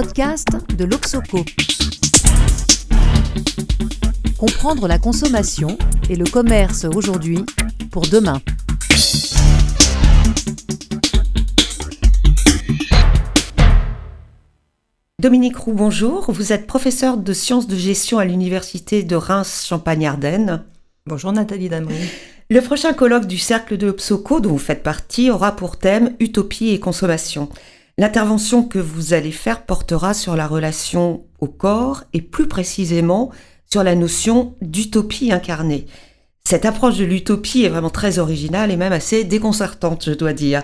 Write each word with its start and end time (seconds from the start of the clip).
podcast 0.00 0.46
de 0.76 0.84
l'Oxoco. 0.84 1.44
Comprendre 4.38 4.86
la 4.86 5.00
consommation 5.00 5.76
et 6.08 6.14
le 6.14 6.24
commerce 6.24 6.84
aujourd'hui 6.84 7.40
pour 7.90 8.06
demain. 8.06 8.40
Dominique 15.20 15.56
Roux, 15.56 15.72
bonjour. 15.72 16.30
Vous 16.30 16.52
êtes 16.52 16.68
professeur 16.68 17.16
de 17.16 17.32
sciences 17.32 17.66
de 17.66 17.74
gestion 17.74 18.20
à 18.20 18.24
l'université 18.24 19.02
de 19.02 19.16
Reims-Champagne-Ardenne. 19.16 20.62
Bonjour 21.06 21.32
Nathalie 21.32 21.70
Damery. 21.70 22.08
Le 22.50 22.60
prochain 22.60 22.92
colloque 22.92 23.26
du 23.26 23.36
Cercle 23.36 23.76
de 23.76 23.88
l'Opsoco, 23.88 24.38
dont 24.38 24.50
vous 24.50 24.58
faites 24.58 24.84
partie, 24.84 25.28
aura 25.28 25.56
pour 25.56 25.76
thème 25.76 26.14
Utopie 26.20 26.68
et 26.68 26.78
consommation. 26.78 27.48
L'intervention 27.98 28.62
que 28.62 28.78
vous 28.78 29.12
allez 29.12 29.32
faire 29.32 29.66
portera 29.66 30.14
sur 30.14 30.36
la 30.36 30.46
relation 30.46 31.24
au 31.40 31.48
corps 31.48 32.04
et 32.12 32.22
plus 32.22 32.46
précisément 32.46 33.32
sur 33.66 33.82
la 33.82 33.96
notion 33.96 34.54
d'utopie 34.62 35.32
incarnée. 35.32 35.86
Cette 36.44 36.64
approche 36.64 36.96
de 36.96 37.04
l'utopie 37.04 37.64
est 37.64 37.68
vraiment 37.68 37.90
très 37.90 38.20
originale 38.20 38.70
et 38.70 38.76
même 38.76 38.92
assez 38.92 39.24
déconcertante, 39.24 40.04
je 40.06 40.12
dois 40.12 40.32
dire. 40.32 40.62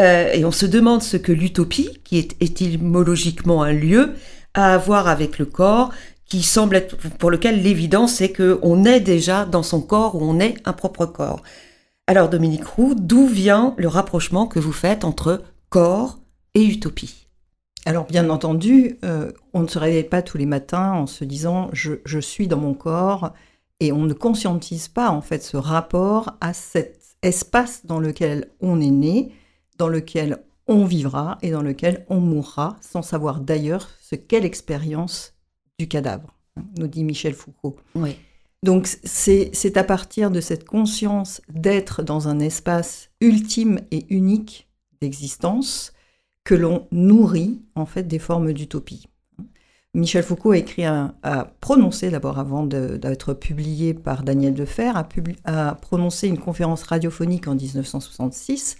Euh, 0.00 0.32
et 0.32 0.46
on 0.46 0.52
se 0.52 0.64
demande 0.64 1.02
ce 1.02 1.18
que 1.18 1.32
l'utopie, 1.32 2.00
qui 2.02 2.16
est 2.16 2.34
étymologiquement 2.40 3.62
un 3.62 3.74
lieu, 3.74 4.14
a 4.54 4.72
à 4.72 4.78
voir 4.78 5.06
avec 5.06 5.38
le 5.38 5.44
corps, 5.44 5.90
qui 6.24 6.42
semble 6.42 6.76
être 6.76 6.96
pour 6.96 7.30
lequel 7.30 7.62
l'évidence 7.62 8.14
c'est 8.14 8.32
qu'on 8.32 8.84
est 8.86 9.00
déjà 9.00 9.44
dans 9.44 9.62
son 9.62 9.82
corps 9.82 10.14
ou 10.14 10.22
on 10.22 10.40
est 10.40 10.56
un 10.64 10.72
propre 10.72 11.04
corps. 11.04 11.42
Alors 12.06 12.30
Dominique 12.30 12.64
Roux, 12.64 12.94
d'où 12.96 13.26
vient 13.26 13.74
le 13.76 13.88
rapprochement 13.88 14.46
que 14.46 14.58
vous 14.58 14.72
faites 14.72 15.04
entre 15.04 15.42
corps 15.68 16.19
et 16.54 16.64
utopie 16.64 17.28
alors 17.86 18.06
bien 18.06 18.28
entendu, 18.28 18.98
euh, 19.04 19.32
on 19.54 19.62
ne 19.62 19.66
se 19.66 19.78
réveille 19.78 20.04
pas 20.04 20.22
tous 20.22 20.36
les 20.36 20.46
matins 20.46 20.92
en 20.92 21.06
se 21.06 21.24
disant 21.24 21.70
je, 21.72 22.20
suis 22.20 22.46
dans 22.46 22.58
mon 22.58 22.74
corps 22.74 23.32
et 23.80 23.90
on 23.90 24.04
ne 24.04 24.12
conscientise 24.12 24.88
pas 24.88 25.10
en 25.10 25.22
fait 25.22 25.42
ce 25.42 25.56
rapport 25.56 26.36
à 26.40 26.52
cet 26.52 27.00
espace 27.22 27.86
dans 27.86 27.98
lequel 27.98 28.50
on 28.60 28.80
est 28.80 28.90
né, 28.90 29.32
dans 29.78 29.88
lequel 29.88 30.42
on 30.66 30.84
vivra 30.84 31.38
et 31.40 31.50
dans 31.50 31.62
lequel 31.62 32.04
on 32.10 32.20
mourra 32.20 32.76
sans 32.82 33.02
savoir 33.02 33.40
d'ailleurs 33.40 33.88
ce 34.02 34.14
qu'est 34.14 34.40
l'expérience 34.40 35.34
du 35.78 35.88
cadavre, 35.88 36.36
hein, 36.56 36.64
nous 36.78 36.86
dit 36.86 37.02
Michel 37.02 37.32
Foucault. 37.32 37.76
Oui. 37.94 38.16
Donc 38.62 38.86
c'est 39.04 39.76
à 39.78 39.84
partir 39.84 40.30
de 40.30 40.42
cette 40.42 40.66
conscience 40.66 41.40
d'être 41.48 42.02
dans 42.02 42.28
un 42.28 42.40
espace 42.40 43.08
ultime 43.22 43.80
et 43.90 44.04
unique 44.14 44.68
d'existence 45.00 45.94
que 46.44 46.54
l'on 46.54 46.86
nourrit 46.90 47.60
en 47.74 47.86
fait 47.86 48.04
des 48.04 48.18
formes 48.18 48.52
d'utopie. 48.52 49.08
Michel 49.92 50.22
Foucault 50.22 50.52
a 50.52 50.56
écrit, 50.56 50.84
a 50.84 51.14
prononcé 51.60 52.10
d'abord 52.10 52.38
avant 52.38 52.64
d'être 52.64 53.34
publié 53.34 53.92
par 53.92 54.22
Daniel 54.22 54.54
Defer, 54.54 54.92
a, 54.94 55.08
a, 55.44 55.74
prononcé 55.74 56.28
une 56.28 56.38
conférence 56.38 56.84
radiophonique 56.84 57.48
en 57.48 57.56
1966 57.56 58.76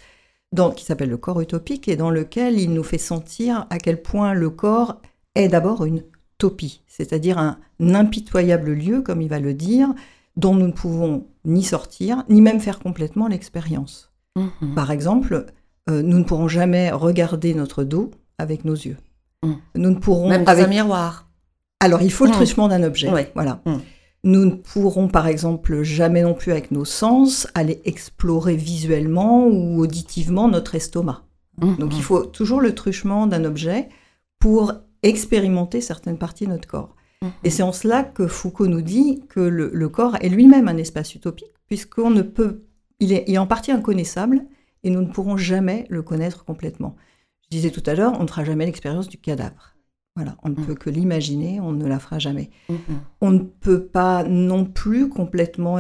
dans, 0.53 0.71
qui 0.71 0.85
s'appelle 0.85 1.11
Le 1.11 1.17
corps 1.17 1.41
utopique 1.41 1.89
et 1.89 1.97
dans 1.97 2.11
lequel 2.11 2.61
il 2.61 2.73
nous 2.73 2.85
fait 2.85 2.99
sentir 2.99 3.67
à 3.71 3.79
quel 3.79 4.03
point 4.03 4.35
le 4.35 4.51
corps 4.51 5.01
est 5.35 5.49
d'abord 5.49 5.85
une 5.85 6.05
topie, 6.39 6.83
c'est-à-dire 6.87 7.39
un 7.39 7.59
impitoyable 7.81 8.73
lieu, 8.73 9.03
comme 9.03 9.21
il 9.21 9.29
va 9.29 9.41
le 9.41 9.55
dire, 9.55 9.93
dont 10.37 10.55
nous 10.55 10.67
ne 10.67 10.73
pouvons 10.73 11.27
ni 11.45 11.63
sortir, 11.63 12.25
ni 12.29 12.41
même 12.41 12.61
faire 12.61 12.79
complètement 12.79 13.29
l'expérience. 13.29 14.13
Mhm. 14.37 14.75
Par 14.75 14.91
exemple, 14.91 15.47
euh, 15.91 16.03
nous 16.03 16.19
ne 16.19 16.25
pourrons 16.25 16.49
jamais 16.49 16.91
regarder 16.91 17.55
notre 17.55 17.85
dos 17.85 18.11
avec 18.39 18.65
nos 18.65 18.75
yeux. 18.75 18.97
Mm. 19.43 19.53
Nous 19.77 19.91
ne 19.91 19.97
pourrons 19.97 20.29
même 20.29 20.45
dans 20.45 20.59
un 20.59 20.67
miroir. 20.67 21.29
Alors 21.81 22.03
il 22.03 22.13
faut 22.13 22.25
le 22.25 22.31
mm. 22.31 22.35
truchement 22.35 22.69
d'un 22.69 22.83
objet. 22.83 23.33
Voilà. 23.35 23.61
Mm. 23.65 23.77
Nous 24.23 24.45
ne 24.45 24.51
pourrons 24.51 25.09
par 25.09 25.27
exemple 25.27 25.83
jamais 25.83 26.23
non 26.23 26.35
plus 26.35 26.53
avec 26.53 26.71
nos 26.71 26.85
sens 26.85 27.49
aller 27.55 27.81
explorer 27.85 28.55
visuellement 28.55 29.47
ou 29.47 29.81
auditivement 29.81 30.49
notre 30.49 30.75
estomac. 30.75 31.23
Donc 31.79 31.95
il 31.95 32.03
faut 32.03 32.25
toujours 32.25 32.63
le 32.63 32.75
truchement 32.75 33.27
d'un 33.27 33.45
objet 33.45 33.91
pour 34.39 34.73
expérimenter 35.03 35.83
certaines 35.83 36.17
parties 36.17 36.47
de 36.47 36.53
notre 36.53 36.67
corps. 36.67 36.97
Et 37.45 37.51
c'est 37.51 37.63
en 37.63 37.73
cela 37.73 38.03
que 38.03 38.27
Foucault 38.27 38.67
nous 38.67 38.81
dit 38.81 39.23
que 39.29 39.41
le, 39.41 39.89
corps 39.91 40.17
est 40.23 40.31
lui-même 40.31 40.69
un 40.69 40.79
espace 40.79 41.15
utopique, 41.15 41.53
puisqu'on 41.67 42.11
ne 42.11 42.23
peut, 42.23 42.63
il 42.99 43.13
est, 43.13 43.25
il 43.27 43.35
est 43.35 43.39
en 43.39 43.47
partie 43.47 43.73
inconnaissable, 43.73 44.47
et 44.83 44.91
nous 44.91 45.01
ne 45.01 45.13
pourrons 45.13 45.37
jamais 45.37 45.87
le 45.89 46.03
connaître 46.03 46.45
complètement. 46.45 46.97
Je 47.43 47.57
disais 47.57 47.71
tout 47.71 47.83
à 47.87 47.95
l'heure, 47.95 48.15
on 48.19 48.23
ne 48.23 48.29
fera 48.29 48.45
jamais 48.45 48.67
l'expérience 48.67 49.09
du 49.09 49.19
cadavre. 49.19 49.77
Voilà, 50.17 50.37
on 50.43 50.49
ne 50.49 50.55
mm. 50.55 50.67
peut 50.67 50.75
que 50.75 50.91
l'imaginer, 50.91 51.61
on 51.61 51.73
ne 51.73 51.87
la 51.87 51.99
fera 51.99 52.19
jamais. 52.19 52.51
On 53.21 53.31
ne 53.31 53.41
peut 53.41 53.87
pas 53.87 54.25
non 54.25 54.65
plus 54.65 55.09
complètement 55.09 55.79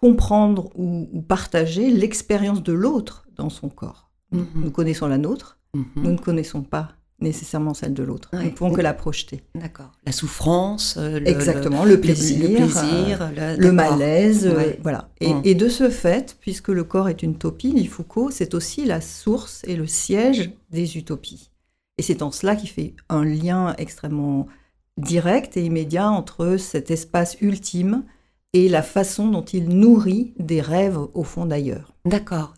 comprendre 0.00 0.70
ou, 0.74 1.22
partager 1.22 1.90
l'expérience 1.90 2.62
de 2.62 2.72
l'autre 2.72 3.26
dans 3.34 3.50
son 3.50 3.68
corps. 3.68 4.10
Nous 4.32 4.70
connaissons 4.70 5.06
la 5.06 5.18
nôtre, 5.18 5.58
nous 5.74 6.10
ne 6.10 6.18
connaissons 6.18 6.62
pas 6.62 6.95
nécessairement 7.20 7.74
celle 7.74 7.94
de 7.94 8.02
l'autre. 8.02 8.28
Nous 8.32 8.42
ne 8.42 8.50
pouvons 8.50 8.72
que 8.72 8.80
la 8.80 8.92
projeter. 8.92 9.42
D'accord. 9.54 9.92
La 10.04 10.12
souffrance, 10.12 10.96
euh, 10.98 11.18
le, 11.18 11.28
Exactement, 11.28 11.84
le, 11.84 11.98
plaisir, 12.00 12.48
le, 12.48 12.56
plaisir, 12.56 13.30
le, 13.56 13.72
malaise, 13.72 14.46
euh, 14.46 14.74
voilà. 14.82 15.08
Hum. 15.22 15.40
Et, 15.44 15.54
de 15.54 15.68
ce 15.68 15.88
fait, 15.88 16.36
puisque 16.40 16.68
le 16.68 16.84
corps 16.84 17.08
est 17.08 17.22
une 17.22 17.32
utopie, 17.32 17.72
dit 17.72 17.86
Foucault, 17.86 18.30
c'est 18.30 18.54
aussi 18.54 18.84
la 18.84 19.00
source 19.00 19.62
et 19.64 19.76
le 19.76 19.86
siège 19.86 20.50
des 20.70 20.98
utopies. 20.98 21.50
Et 21.98 22.02
c'est 22.02 22.22
en 22.22 22.30
cela 22.30 22.56
qu'il 22.56 22.68
fait 22.68 22.94
un 23.08 23.24
lien 23.24 23.74
extrêmement 23.78 24.46
direct 24.98 25.56
et 25.56 25.64
immédiat 25.64 26.10
entre 26.10 26.56
cet 26.58 26.90
espace 26.90 27.36
ultime 27.40 28.04
et 28.52 28.68
la 28.68 28.82
façon 28.82 29.28
dont 29.28 29.44
il 29.44 29.68
nourrit 29.68 30.32
des 30.38 30.60
rêves 30.60 30.98
au 31.14 31.24
fond 31.24 31.46
d'ailleurs. 31.46 31.94
D'accord, 32.04 32.54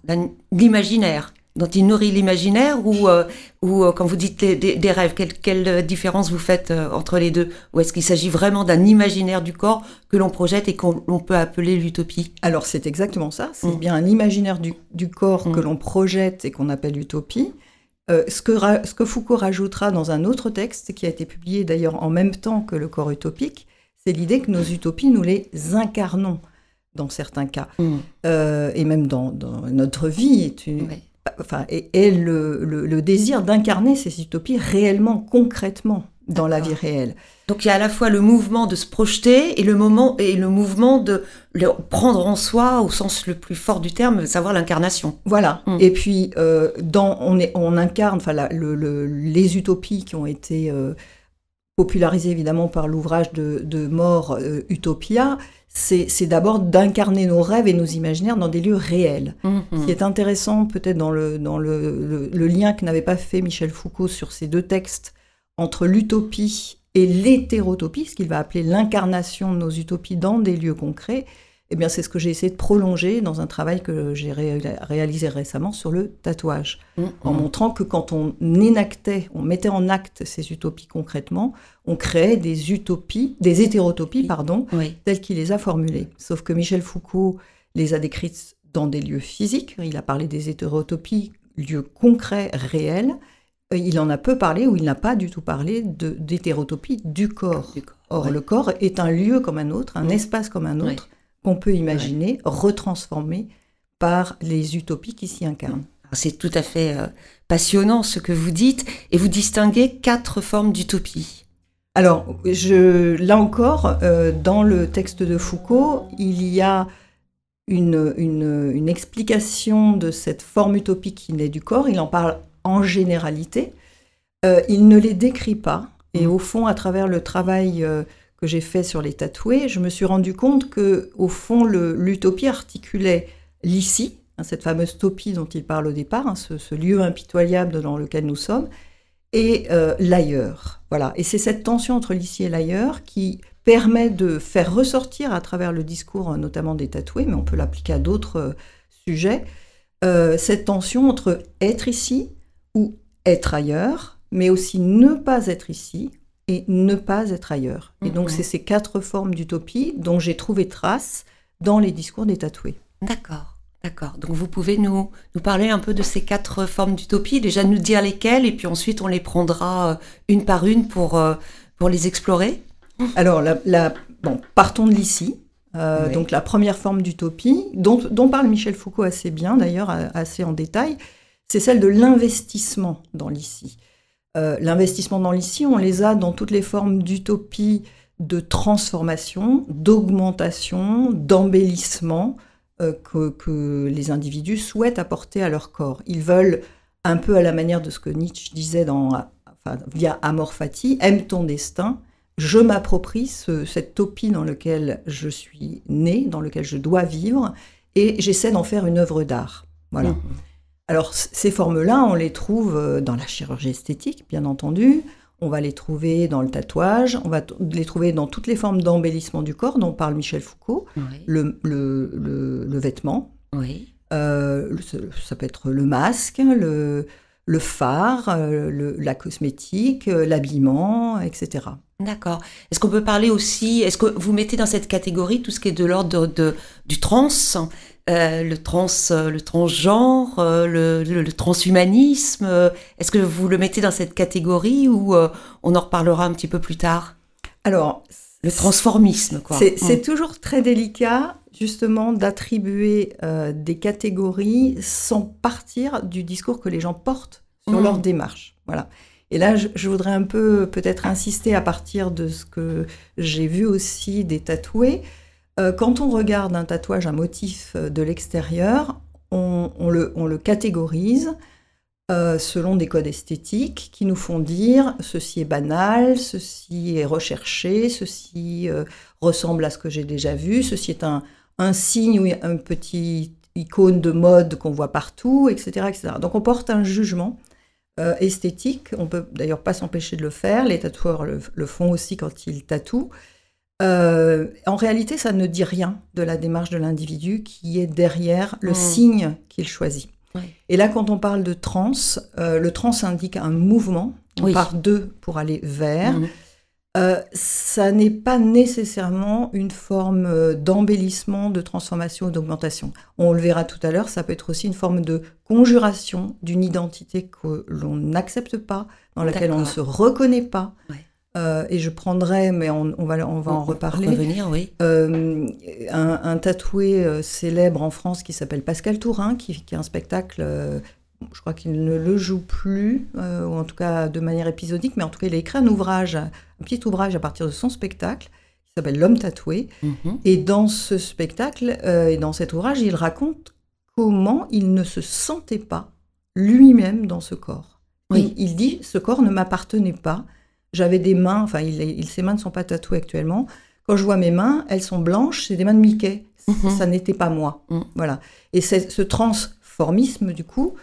l'imaginaire 0.52 1.32
dont 1.58 1.66
il 1.66 1.86
nourrit 1.86 2.12
l'imaginaire 2.12 2.86
ou, 2.86 3.08
euh, 3.08 3.24
ou 3.62 3.84
euh, 3.84 3.92
quand 3.92 4.06
vous 4.06 4.16
dites 4.16 4.44
des, 4.44 4.92
rêves, 4.92 5.14
quelle, 5.14 5.84
différence 5.84 6.30
vous 6.30 6.38
faites 6.38 6.70
euh, 6.70 6.88
entre 6.90 7.18
les 7.18 7.30
deux? 7.30 7.50
Ou 7.74 7.80
est-ce 7.80 7.92
qu'il 7.92 8.04
s'agit 8.04 8.30
vraiment 8.30 8.64
d'un 8.64 8.84
imaginaire 8.84 9.42
du 9.42 9.52
corps 9.52 9.82
que 10.08 10.16
l'on 10.16 10.30
projette 10.30 10.68
et 10.68 10.76
qu'on 10.76 11.18
peut 11.18 11.36
appeler 11.36 11.76
l'utopie? 11.76 12.32
Alors 12.42 12.64
c'est 12.64 12.86
exactement 12.86 13.30
ça, 13.30 13.50
c'est 13.52 13.66
mm. 13.66 13.78
bien 13.78 13.94
un 13.94 14.06
imaginaire 14.06 14.58
du, 14.60 15.10
corps 15.10 15.48
mm. 15.48 15.52
que 15.52 15.60
l'on 15.60 15.76
projette 15.76 16.44
et 16.44 16.52
qu'on 16.52 16.68
appelle 16.68 16.96
utopie. 16.96 17.52
ce, 18.08 18.40
que 18.40 18.56
ce 18.84 18.94
que 18.94 19.04
Foucault 19.04 19.36
rajoutera 19.36 19.90
dans 19.90 20.12
un 20.12 20.24
autre 20.24 20.50
texte, 20.50 20.94
qui 20.94 21.06
a 21.06 21.08
été 21.08 21.26
publié 21.26 21.64
d'ailleurs 21.64 22.02
en 22.02 22.08
même 22.08 22.34
temps 22.34 22.60
que 22.60 22.76
le 22.76 22.86
corps 22.88 23.10
utopique, 23.10 23.66
c'est 23.96 24.12
l'idée 24.12 24.40
que 24.40 24.50
nos 24.50 24.62
utopies, 24.62 25.10
nous 25.10 25.22
les 25.22 25.50
incarnons 25.74 26.38
dans 26.94 27.08
certains 27.08 27.46
cas. 27.46 27.68
Mm. 27.78 27.96
et 28.24 28.84
même 28.84 29.08
dans, 29.08 29.32
notre 29.72 30.08
vie, 30.08 30.44
est 30.44 30.68
une, 30.68 30.88
enfin, 31.40 31.66
et, 31.68 32.10
le, 32.10 33.00
désir 33.02 33.42
d'incarner 33.42 33.96
ces 33.96 34.20
utopies 34.20 34.58
réellement, 34.58 35.18
concrètement 35.18 36.04
dans 36.28 36.46
la 36.46 36.60
vie 36.60 36.74
réelle. 36.74 37.14
Donc 37.46 37.64
il 37.64 37.68
y 37.68 37.70
a 37.70 37.74
à 37.74 37.78
la 37.78 37.88
fois 37.88 38.10
le 38.10 38.20
mouvement 38.20 38.66
de 38.66 38.76
se 38.76 38.86
projeter 38.86 39.58
et 39.58 39.64
le 39.64 39.74
moment 39.74 40.14
et 40.18 40.36
le 40.36 40.48
mouvement 40.48 40.98
de 40.98 41.24
le 41.52 41.68
prendre 41.88 42.26
en 42.26 42.36
soi 42.36 42.82
au 42.82 42.90
sens 42.90 43.26
le 43.26 43.34
plus 43.34 43.54
fort 43.54 43.80
du 43.80 43.92
terme, 43.92 44.26
savoir 44.26 44.52
l'incarnation. 44.52 45.18
Voilà. 45.24 45.62
Mm. 45.66 45.76
Et 45.80 45.90
puis 45.90 46.30
euh, 46.36 46.70
dans, 46.82 47.16
on, 47.22 47.38
est, 47.38 47.50
on 47.54 47.78
incarne 47.78 48.18
enfin, 48.18 48.34
les 48.50 49.56
utopies 49.56 50.04
qui 50.04 50.16
ont 50.16 50.26
été 50.26 50.70
euh, 50.70 50.92
popularisées 51.76 52.30
évidemment 52.30 52.68
par 52.68 52.88
l'ouvrage 52.88 53.32
de, 53.32 53.62
de 53.64 53.86
Mort 53.86 54.36
euh, 54.38 54.66
Utopia 54.68 55.38
c'est 55.78 56.26
d'abord 56.26 56.58
d'incarner 56.58 57.26
nos 57.26 57.40
rêves 57.40 57.68
et 57.68 57.72
nos 57.72 57.84
imaginaires 57.84 58.36
dans 58.36 58.48
des 58.48 58.60
lieux 58.60 58.74
réels. 58.74 59.36
Mhm. 59.44 59.62
Ce 59.72 59.84
qui 59.84 59.90
est 59.90 60.02
intéressant 60.02 60.66
peut-être 60.66 60.96
dans, 60.96 61.10
le, 61.10 61.38
dans 61.38 61.58
le, 61.58 62.28
lien 62.32 62.72
que 62.72 62.84
n'avait 62.84 63.02
pas 63.02 63.16
fait 63.16 63.40
Michel 63.40 63.70
Foucault 63.70 64.08
sur 64.08 64.32
ces 64.32 64.48
deux 64.48 64.62
textes 64.62 65.14
entre 65.56 65.86
l'utopie 65.86 66.78
et 66.94 67.06
l'hétérotopie, 67.06 68.06
ce 68.06 68.16
qu'il 68.16 68.28
va 68.28 68.38
appeler 68.38 68.62
l'incarnation 68.62 69.52
de 69.52 69.58
nos 69.58 69.70
utopies 69.70 70.16
dans 70.16 70.38
des 70.38 70.56
lieux 70.56 70.74
concrets, 70.74 71.26
eh 71.70 71.76
bien, 71.76 71.90
c'est 71.90 72.02
ce 72.02 72.08
que 72.08 72.18
j'ai 72.18 72.30
essayé 72.30 72.50
de 72.50 72.56
prolonger 72.56 73.20
dans 73.20 73.42
un 73.42 73.46
travail 73.46 73.82
que 73.82 74.14
j'ai 74.14 74.32
réalisé 74.32 75.28
récemment 75.28 75.72
sur 75.72 75.92
le 75.92 76.12
tatouage, 76.22 76.78
mmh, 76.96 77.04
en 77.22 77.32
mmh. 77.32 77.36
montrant 77.36 77.70
que 77.70 77.82
quand 77.82 78.12
on 78.12 78.34
énactait, 78.40 79.28
on 79.34 79.42
mettait 79.42 79.68
en 79.68 79.90
acte 79.90 80.24
ces 80.24 80.50
utopies 80.50 80.86
concrètement, 80.86 81.52
on 81.86 81.96
créait 81.96 82.38
des 82.38 82.72
utopies, 82.72 83.36
des 83.40 83.60
hétérotopies, 83.60 84.24
pardon, 84.24 84.66
telles 85.04 85.20
qu'il 85.20 85.36
les 85.36 85.52
a 85.52 85.58
formulées. 85.58 86.08
Sauf 86.16 86.40
que 86.40 86.54
Michel 86.54 86.80
Foucault 86.80 87.36
les 87.74 87.92
a 87.92 87.98
décrites 87.98 88.56
dans 88.72 88.86
des 88.86 89.02
lieux 89.02 89.18
physiques. 89.18 89.76
Il 89.82 89.96
a 89.96 90.02
parlé 90.02 90.26
des 90.26 90.48
hétérotopies, 90.48 91.32
lieux 91.56 91.82
concrets, 91.82 92.50
réels. 92.54 93.14
Il 93.74 94.00
en 94.00 94.08
a 94.08 94.16
peu 94.16 94.38
parlé 94.38 94.66
ou 94.66 94.76
il 94.76 94.84
n'a 94.84 94.94
pas 94.94 95.16
du 95.16 95.28
tout 95.28 95.42
parlé 95.42 95.82
d'hétérotopie 95.82 97.02
du 97.04 97.28
corps. 97.28 97.74
Or, 98.08 98.30
le 98.30 98.40
corps 98.40 98.72
est 98.80 98.98
un 99.00 99.10
lieu 99.10 99.40
comme 99.40 99.58
un 99.58 99.70
autre, 99.70 99.98
un 99.98 100.08
espace 100.08 100.48
comme 100.48 100.64
un 100.64 100.80
autre 100.80 101.10
qu'on 101.48 101.56
peut 101.56 101.74
imaginer 101.74 102.40
retransformé 102.44 103.48
par 103.98 104.36
les 104.42 104.76
utopies 104.76 105.14
qui 105.14 105.26
s'y 105.26 105.46
incarnent. 105.46 105.84
C'est 106.12 106.36
tout 106.36 106.50
à 106.52 106.60
fait 106.60 106.94
euh, 106.94 107.06
passionnant 107.48 108.02
ce 108.02 108.18
que 108.18 108.32
vous 108.32 108.50
dites, 108.50 108.84
et 109.12 109.16
vous 109.16 109.28
distinguez 109.28 109.96
quatre 109.96 110.42
formes 110.42 110.74
d'utopie. 110.74 111.46
Alors, 111.94 112.36
je, 112.44 113.16
là 113.16 113.38
encore, 113.38 113.96
euh, 114.02 114.30
dans 114.30 114.62
le 114.62 114.90
texte 114.90 115.22
de 115.22 115.38
Foucault, 115.38 116.06
il 116.18 116.42
y 116.42 116.60
a 116.60 116.86
une, 117.66 118.12
une, 118.18 118.88
explication 118.88 119.96
de 119.96 120.10
cette 120.10 120.42
forme 120.42 120.76
utopique 120.76 121.14
qui 121.14 121.32
naît 121.32 121.48
du 121.48 121.62
corps. 121.62 121.88
Il 121.88 121.98
en 121.98 122.06
parle 122.06 122.40
en 122.62 122.82
généralité. 122.82 123.72
Euh, 124.44 124.60
il 124.68 124.86
ne 124.86 124.98
les 124.98 125.14
décrit 125.14 125.54
pas. 125.54 125.88
Et 126.12 126.26
mmh. 126.26 126.30
au 126.30 126.38
fond, 126.38 126.66
à 126.66 126.74
travers 126.74 127.08
le 127.08 127.22
travail 127.22 127.86
que 128.38 128.46
j'ai 128.46 128.60
fait 128.60 128.82
sur 128.82 129.02
les 129.02 129.12
tatoués, 129.12 129.68
je 129.68 129.80
me 129.80 129.88
suis 129.88 130.04
rendu 130.04 130.32
compte 130.34 130.70
que, 130.70 131.10
au 131.16 131.28
fond, 131.28 131.64
l'utopie 131.64 132.46
articulait 132.46 133.28
l'ici, 133.62 134.18
Hein, 134.38 134.44
cette 134.44 134.62
fameuse 134.62 134.98
topie 134.98 135.32
dont 135.32 135.46
il 135.46 135.64
parle 135.64 135.88
au 135.88 135.92
départ, 135.92 136.26
hein, 136.26 136.34
ce, 136.34 136.74
lieu 136.74 137.02
impitoyable 137.02 137.80
dans 137.82 137.96
lequel 137.96 138.24
nous 138.24 138.36
sommes, 138.36 138.68
et 139.32 139.66
euh, 139.70 139.94
l'ailleurs. 139.98 140.82
Voilà. 140.90 141.12
Et 141.16 141.22
c'est 141.22 141.38
cette 141.38 141.64
tension 141.64 141.96
entre 141.96 142.14
l'ici 142.14 142.44
et 142.44 142.48
l'ailleurs 142.48 143.02
qui 143.02 143.40
permet 143.64 144.10
de 144.10 144.38
faire 144.38 144.72
ressortir 144.72 145.34
à 145.34 145.40
travers 145.40 145.72
le 145.72 145.84
discours, 145.84 146.36
notamment 146.38 146.74
des 146.74 146.88
tatoués, 146.88 147.26
mais 147.26 147.34
on 147.34 147.42
peut 147.42 147.56
l'appliquer 147.56 147.94
à 147.94 147.98
d'autres 147.98 148.36
euh, 148.36 148.52
sujets, 149.06 149.44
euh, 150.04 150.38
cette 150.38 150.66
tension 150.66 151.08
entre 151.10 151.40
être 151.60 151.88
ici 151.88 152.30
ou 152.74 152.96
être 153.26 153.52
ailleurs, 153.54 154.18
mais 154.30 154.50
aussi 154.50 154.78
ne 154.78 155.14
pas 155.14 155.48
être 155.48 155.68
ici 155.68 156.12
et 156.48 156.64
ne 156.66 156.94
pas 156.94 157.30
être 157.30 157.52
ailleurs. 157.52 157.92
Et 158.04 158.10
donc, 158.10 158.30
c'est 158.30 158.42
ces 158.42 158.62
quatre 158.62 159.00
formes 159.00 159.34
d'utopie 159.34 159.94
dont 159.96 160.18
j'ai 160.18 160.36
trouvé 160.36 160.66
trace 160.66 161.24
dans 161.60 161.78
les 161.78 161.92
discours 161.92 162.26
des 162.26 162.38
tatoués. 162.38 162.78
D'accord. 163.02 163.58
D'accord. 163.84 164.14
Donc 164.18 164.32
vous 164.32 164.48
pouvez 164.48 164.76
nous, 164.76 165.10
nous 165.34 165.40
parler 165.40 165.68
un 165.68 165.78
peu 165.78 165.94
de 165.94 166.02
ces 166.02 166.22
quatre 166.22 166.66
formes 166.66 166.96
d'utopie, 166.96 167.40
déjà 167.40 167.62
nous 167.62 167.78
dire 167.78 168.02
lesquelles, 168.02 168.44
et 168.44 168.50
puis 168.50 168.66
ensuite 168.66 169.02
on 169.02 169.06
les 169.06 169.20
prendra 169.20 169.90
euh, 169.90 169.94
une 170.26 170.44
par 170.44 170.66
une 170.66 170.88
pour, 170.88 171.16
euh, 171.16 171.34
pour 171.76 171.88
les 171.88 172.08
explorer. 172.08 172.62
Alors, 173.14 173.40
la, 173.40 173.94
bon, 174.22 174.40
partons 174.56 174.86
de 174.86 174.92
l'ici. 174.92 175.36
Euh, 175.76 176.12
donc 176.12 176.32
la 176.32 176.40
première 176.40 176.76
forme 176.76 177.02
d'utopie, 177.02 177.66
dont, 177.74 178.00
dont, 178.10 178.28
parle 178.28 178.48
Michel 178.48 178.74
Foucault 178.74 179.02
assez 179.02 179.30
bien, 179.30 179.56
d'ailleurs, 179.56 179.90
assez 180.14 180.42
en 180.42 180.52
détail, 180.52 180.96
c'est 181.46 181.60
celle 181.60 181.78
de 181.78 181.86
l'investissement 181.86 183.02
dans 183.14 183.28
l'ici. 183.28 183.78
L'investissement 184.34 185.18
dans 185.18 185.32
l'ici, 185.32 185.66
on 185.66 185.78
les 185.78 186.02
a 186.02 186.14
dans 186.14 186.32
toutes 186.32 186.52
les 186.52 186.62
formes 186.62 187.02
d'utopie 187.02 187.82
de 188.20 188.40
transformation, 188.40 189.64
d'augmentation, 189.68 191.10
d'embellissement, 191.12 192.36
euh, 192.80 192.92
que, 192.92 193.88
les 193.88 194.10
individus 194.10 194.58
souhaitent 194.58 194.98
apporter 194.98 195.42
à 195.42 195.48
leur 195.48 195.72
corps. 195.72 196.02
Ils 196.06 196.20
veulent, 196.20 196.62
un 197.04 197.16
peu 197.16 197.36
à 197.36 197.42
la 197.42 197.52
manière 197.52 197.80
de 197.80 197.90
ce 197.90 197.98
que 197.98 198.10
Nietzsche 198.10 198.54
disait 198.54 198.84
dans, 198.84 199.08
enfin, 199.08 199.78
via 199.92 200.18
Amor 200.22 200.52
Fati, 200.52 200.98
aime 201.00 201.26
ton 201.26 201.44
destin, 201.44 202.00
je 202.36 202.58
m'approprie 202.58 203.26
cette 203.26 203.94
topie 203.94 204.30
dans 204.30 204.44
laquelle 204.44 205.02
je 205.06 205.28
suis 205.28 205.82
né, 205.88 206.26
dans 206.26 206.40
laquelle 206.40 206.64
je 206.64 206.76
dois 206.76 207.02
vivre, 207.02 207.52
et 207.94 208.20
j'essaie 208.20 208.52
d'en 208.52 208.62
faire 208.62 208.86
une 208.86 208.98
œuvre 208.98 209.24
d'art. 209.24 209.66
Voilà. 209.90 210.10
Mmh. 210.10 210.22
Alors, 210.88 211.12
ces 211.12 211.50
formes-là, 211.50 212.02
on 212.04 212.14
les 212.14 212.32
trouve 212.32 212.74
euh, 212.74 213.00
dans 213.02 213.14
la 213.14 213.26
chirurgie 213.26 213.68
esthétique, 213.68 214.24
bien 214.28 214.46
entendu, 214.46 215.02
on 215.42 215.50
va 215.50 215.60
les 215.60 215.72
trouver 215.72 216.28
dans 216.28 216.40
le 216.40 216.50
tatouage, 216.50 217.18
on 217.24 217.28
va 217.28 217.42
les 217.60 217.84
trouver 217.84 218.12
dans 218.12 218.26
toutes 218.26 218.46
les 218.46 218.56
formes 218.56 218.80
d'embellissement 218.80 219.42
du 219.42 219.54
corps 219.54 219.78
dont 219.78 219.92
parle 219.92 220.14
Michel 220.14 220.40
Foucault, 220.40 220.86
le, 221.26 221.60
le, 221.62 222.78
vêtement, 222.78 223.34
oui. 223.54 223.94
Euh, 224.12 224.74
ça 225.22 225.36
peut 225.36 225.44
être 225.44 225.70
le 225.70 225.84
masque, 225.84 226.38
le, 226.38 227.06
le 227.44 227.58
phare, 227.58 228.30
euh, 228.30 228.94
la 228.98 229.14
cosmétique, 229.14 230.06
l'habillement, 230.06 231.20
etc. 231.20 231.66
D'accord. 232.00 232.40
Est-ce 232.70 232.80
qu'on 232.80 232.88
peut 232.88 233.04
parler 233.04 233.28
aussi, 233.28 233.82
est-ce 233.82 233.98
que 233.98 234.06
vous 234.06 234.32
mettez 234.32 234.56
dans 234.56 234.66
cette 234.66 234.88
catégorie 234.88 235.42
tout 235.42 235.50
ce 235.50 235.60
qui 235.60 235.68
est 235.68 235.72
de 235.72 235.84
l'ordre 235.84 236.26
de, 236.26 236.54
du 236.86 237.00
trans 237.00 237.28
euh, 238.08 238.42
le 238.42 238.56
trans, 238.56 238.86
euh, 239.10 239.30
le 239.30 239.40
transgenre, 239.40 240.38
euh, 240.38 241.04
le, 241.04 241.32
transhumanisme. 241.32 242.70
Est-ce 242.98 243.10
que 243.10 243.18
vous 243.18 243.48
le 243.48 243.58
mettez 243.58 243.80
dans 243.80 243.90
cette 243.90 244.14
catégorie 244.14 244.88
ou 244.88 245.14
on 245.62 245.74
en 245.74 245.80
reparlera 245.80 246.24
un 246.24 246.32
petit 246.32 246.48
peu 246.48 246.58
plus 246.58 246.76
tard? 246.76 247.16
Alors, 247.64 248.04
le 248.42 248.50
transformisme, 248.50 249.40
quoi. 249.40 249.58
C'est 249.58 249.98
mm. 249.98 250.00
toujours 250.00 250.40
très 250.40 250.62
délicat, 250.62 251.36
justement, 251.58 252.12
d'attribuer 252.12 253.12
des 253.52 253.78
catégories 253.78 254.78
sans 254.80 255.22
partir 255.22 256.02
du 256.02 256.24
discours 256.24 256.60
que 256.60 256.68
les 256.68 256.80
gens 256.80 256.94
portent 256.94 257.44
sur 257.68 257.80
mm. 257.80 257.84
leur 257.84 257.98
démarche. 257.98 258.56
Voilà. 258.66 258.88
Et 259.30 259.36
là, 259.36 259.56
je 259.56 259.88
voudrais 259.90 260.12
un 260.12 260.22
peu 260.22 260.66
peut-être 260.66 261.04
insister 261.04 261.54
à 261.54 261.60
partir 261.60 262.10
de 262.10 262.28
ce 262.28 262.46
que 262.46 262.86
j'ai 263.18 263.46
vu 263.46 263.66
aussi 263.66 264.24
des 264.24 264.40
tatoués. 264.40 265.02
Euh, 265.58 265.72
quand 265.72 266.00
on 266.00 266.10
regarde 266.10 266.54
un 266.54 266.64
tatouage, 266.64 267.06
un 267.06 267.12
motif 267.12 267.72
euh, 267.74 267.90
de 267.90 268.02
l'extérieur, 268.02 269.00
on, 269.30 269.90
le, 269.90 270.38
catégorise 270.38 271.36
euh, 272.10 272.38
selon 272.38 272.76
des 272.76 272.86
codes 272.86 273.06
esthétiques 273.06 273.90
qui 273.92 274.06
nous 274.06 274.16
font 274.16 274.38
dire 274.38 274.94
ceci 275.00 275.42
est 275.42 275.44
banal, 275.44 276.16
ceci 276.16 276.96
est 276.96 277.04
recherché, 277.04 277.90
ceci 277.90 278.70
ressemble 279.20 279.66
à 279.66 279.70
ce 279.70 279.76
que 279.76 279.90
j'ai 279.90 280.04
déjà 280.04 280.34
vu, 280.34 280.62
ceci 280.62 280.92
est 280.92 281.04
un, 281.04 281.22
signe 281.74 282.20
ou 282.20 282.26
un 282.40 282.56
petit 282.56 283.34
icône 283.54 284.00
de 284.00 284.12
mode 284.12 284.54
qu'on 284.54 284.70
voit 284.70 284.92
partout, 284.92 285.50
etc., 285.50 285.88
etc. 285.88 286.14
Donc 286.18 286.34
on 286.34 286.40
porte 286.40 286.70
un 286.70 286.84
jugement 286.84 287.38
esthétique, 288.20 288.94
on 288.96 289.08
peut 289.08 289.26
d'ailleurs 289.32 289.62
pas 289.62 289.74
s'empêcher 289.74 290.16
de 290.16 290.22
le 290.22 290.30
faire, 290.30 290.64
les 290.64 290.78
tatoueurs 290.78 291.26
le 291.26 291.66
font 291.66 291.90
aussi 291.90 292.16
quand 292.16 292.46
ils 292.46 292.64
tatouent. 292.64 293.10
Euh, 293.80 294.46
en 294.66 294.76
réalité, 294.76 295.16
ça 295.16 295.32
ne 295.32 295.46
dit 295.46 295.64
rien 295.64 296.00
de 296.14 296.22
la 296.22 296.36
démarche 296.36 296.70
de 296.70 296.78
l'individu 296.78 297.42
qui 297.42 297.80
est 297.80 297.86
derrière 297.86 298.56
le 298.60 298.72
hmm. 298.72 298.74
signe 298.74 299.36
qu'il 299.48 299.68
choisit. 299.68 300.10
Et 300.68 300.76
là, 300.76 300.86
quand 300.86 301.10
on 301.10 301.18
parle 301.18 301.42
de 301.42 301.52
trans, 301.52 301.90
euh, 302.38 302.60
le 302.60 302.70
trans 302.70 302.92
indique 303.02 303.36
un 303.36 303.50
mouvement, 303.50 304.14
on 304.40 304.52
part 304.52 304.74
de 304.74 305.10
pour 305.20 305.38
aller 305.38 305.58
vers. 305.64 306.12
Hmm. 306.12 306.28
Euh, 306.96 307.20
ça 307.32 307.90
n'est 307.90 308.10
pas 308.10 308.38
nécessairement 308.38 309.50
une 309.52 309.72
forme 309.72 310.54
d'embellissement, 310.54 311.50
de 311.50 311.60
transformation 311.60 312.26
ou 312.26 312.30
d'augmentation. 312.30 312.92
On 313.18 313.32
le 313.32 313.40
verra 313.40 313.64
tout 313.64 313.84
à 313.84 313.90
l'heure, 313.90 314.08
ça 314.08 314.22
peut 314.22 314.32
être 314.32 314.50
aussi 314.50 314.68
une 314.68 314.74
forme 314.74 315.00
de 315.04 315.22
conjuration 315.44 316.36
d'une 316.42 316.62
identité 316.62 317.26
que 317.26 317.64
l'on 317.66 317.96
n'accepte 317.96 318.58
pas, 318.58 318.86
dans 319.16 319.24
laquelle 319.24 319.52
on 319.52 319.60
ne 319.60 319.64
se 319.64 319.80
reconnaît 319.80 320.42
pas. 320.42 320.74
Euh, 321.38 321.64
et 321.70 321.78
je 321.78 321.90
prendrai, 321.90 322.50
mais 322.50 322.68
on, 322.68 322.92
va, 322.98 323.26
on 323.28 323.40
va 323.40 323.52
en 323.52 323.64
reparler. 323.64 324.08
Revenir, 324.08 324.48
oui. 324.50 324.72
Euh, 324.82 325.46
un, 325.90 326.38
tatoué 326.38 327.04
euh, 327.04 327.22
célèbre 327.22 327.82
en 327.82 327.90
France 327.90 328.22
qui 328.22 328.32
s'appelle 328.32 328.62
Pascal 328.62 328.98
Tourin, 328.98 329.36
qui, 329.36 329.62
qui 329.62 329.74
a 329.76 329.78
un 329.78 329.84
spectacle, 329.84 330.44
je 331.32 331.40
crois 331.40 331.54
qu'il 331.54 331.84
ne 331.84 331.96
le 331.96 332.16
joue 332.16 332.40
plus, 332.40 333.06
ou 333.14 333.54
en 333.54 333.64
tout 333.64 333.76
cas 333.76 334.08
de 334.08 334.20
manière 334.20 334.48
épisodique, 334.48 334.94
mais 334.96 335.04
en 335.04 335.08
tout 335.08 335.18
cas 335.18 335.28
il 335.28 335.34
a 335.34 335.38
écrit 335.38 335.58
un 335.58 335.66
ouvrage, 335.66 336.16
un 336.16 336.30
petit 336.64 336.80
ouvrage 336.86 337.14
à 337.14 337.20
partir 337.20 337.46
de 337.46 337.52
son 337.52 337.68
spectacle, 337.68 338.30
qui 338.64 338.72
s'appelle 338.76 338.98
L'homme 338.98 339.18
tatoué. 339.18 339.68
Mhm. 339.82 340.18
Et 340.24 340.36
dans 340.38 340.66
ce 340.66 340.98
spectacle, 340.98 341.78
et 341.84 342.16
dans 342.16 342.32
cet 342.32 342.52
ouvrage, 342.52 342.80
il 342.80 342.94
raconte 342.96 343.54
comment 343.96 344.48
il 344.50 344.74
ne 344.74 344.82
se 344.82 345.00
sentait 345.00 345.58
pas 345.58 345.92
lui-même 346.34 347.06
dans 347.06 347.20
ce 347.20 347.34
corps. 347.34 347.80
Oui. 348.10 348.32
il 348.38 348.56
dit, 348.56 348.78
ce 348.80 348.96
corps 348.96 349.20
ne 349.20 349.28
m'appartenait 349.28 349.92
pas 349.92 350.24
j'avais 350.72 350.98
des 350.98 351.14
mains, 351.14 351.42
enfin, 351.42 351.60
il, 351.60 352.06
ses 352.06 352.22
mains 352.22 352.34
ne 352.34 352.38
sont 352.38 352.50
pas 352.50 352.64
tatouées 352.64 352.98
actuellement. 352.98 353.46
Quand 353.86 353.96
je 353.96 354.04
vois 354.04 354.16
mes 354.16 354.30
mains, 354.30 354.64
elles 354.68 354.82
sont 354.82 354.98
blanches, 354.98 355.46
c'est 355.46 355.56
des 355.56 355.64
mains 355.64 355.74
de 355.74 355.80
Mickey. 355.80 356.24
Mhm. 356.46 356.70
Ça 356.76 356.86
n'était 356.86 357.14
pas 357.14 357.30
moi. 357.30 357.64
Mhm. 357.70 357.84
Voilà. 357.94 358.20
Et 358.52 358.60
ce 358.60 359.02
transformisme, 359.02 360.32
du 360.32 360.44
coup, 360.44 360.74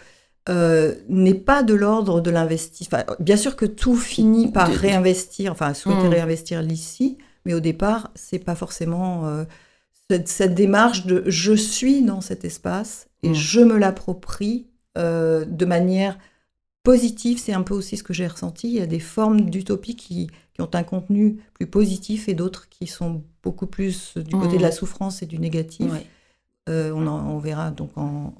euh, 0.48 0.94
n'est 1.08 1.34
pas 1.34 1.64
de 1.64 1.74
l'ordre 1.74 2.20
de 2.20 2.30
l'investissement. 2.30 2.98
bien 3.18 3.36
sûr 3.36 3.56
que 3.56 3.66
tout 3.66 3.96
finit 3.96 4.48
par 4.52 4.68
réinvestir, 4.68 5.50
enfin, 5.50 5.74
souhaiter 5.74 6.04
mhm. 6.04 6.10
réinvestir 6.10 6.62
l'ici, 6.62 7.18
mais 7.44 7.52
au 7.52 7.58
départ, 7.58 8.10
c'est 8.14 8.38
pas 8.38 8.54
forcément 8.54 9.26
euh, 9.26 9.44
cette, 10.08 10.54
démarche 10.54 11.04
de 11.04 11.24
je 11.26 11.52
suis 11.52 12.02
dans 12.02 12.20
cet 12.20 12.44
espace 12.44 13.08
et 13.24 13.34
je 13.34 13.60
me 13.60 13.76
l'approprie 13.76 14.68
euh, 14.98 15.44
de 15.44 15.64
manière 15.64 16.16
positif, 16.86 17.42
c'est 17.44 17.52
un 17.52 17.62
peu 17.62 17.74
aussi 17.74 17.96
ce 17.96 18.04
que 18.04 18.12
j'ai 18.12 18.28
ressenti. 18.28 18.68
Il 18.68 18.74
y 18.74 18.80
a 18.80 18.86
des 18.86 19.00
formes 19.00 19.50
d'utopie 19.50 19.96
qui, 19.96 20.30
ont 20.60 20.70
un 20.72 20.84
contenu 20.84 21.38
plus 21.54 21.66
positif 21.66 22.28
et 22.28 22.34
d'autres 22.34 22.68
qui 22.68 22.86
sont 22.86 23.24
beaucoup 23.42 23.66
plus 23.66 24.16
du 24.16 24.36
côté 24.36 24.56
de 24.56 24.62
la 24.62 24.68
mmh. 24.68 24.72
souffrance 24.72 25.20
et 25.20 25.26
du 25.26 25.40
négatif. 25.40 25.90
Euh, 26.68 26.92
on, 26.92 27.38
verra 27.38 27.72
donc 27.72 27.90
en, 27.96 28.34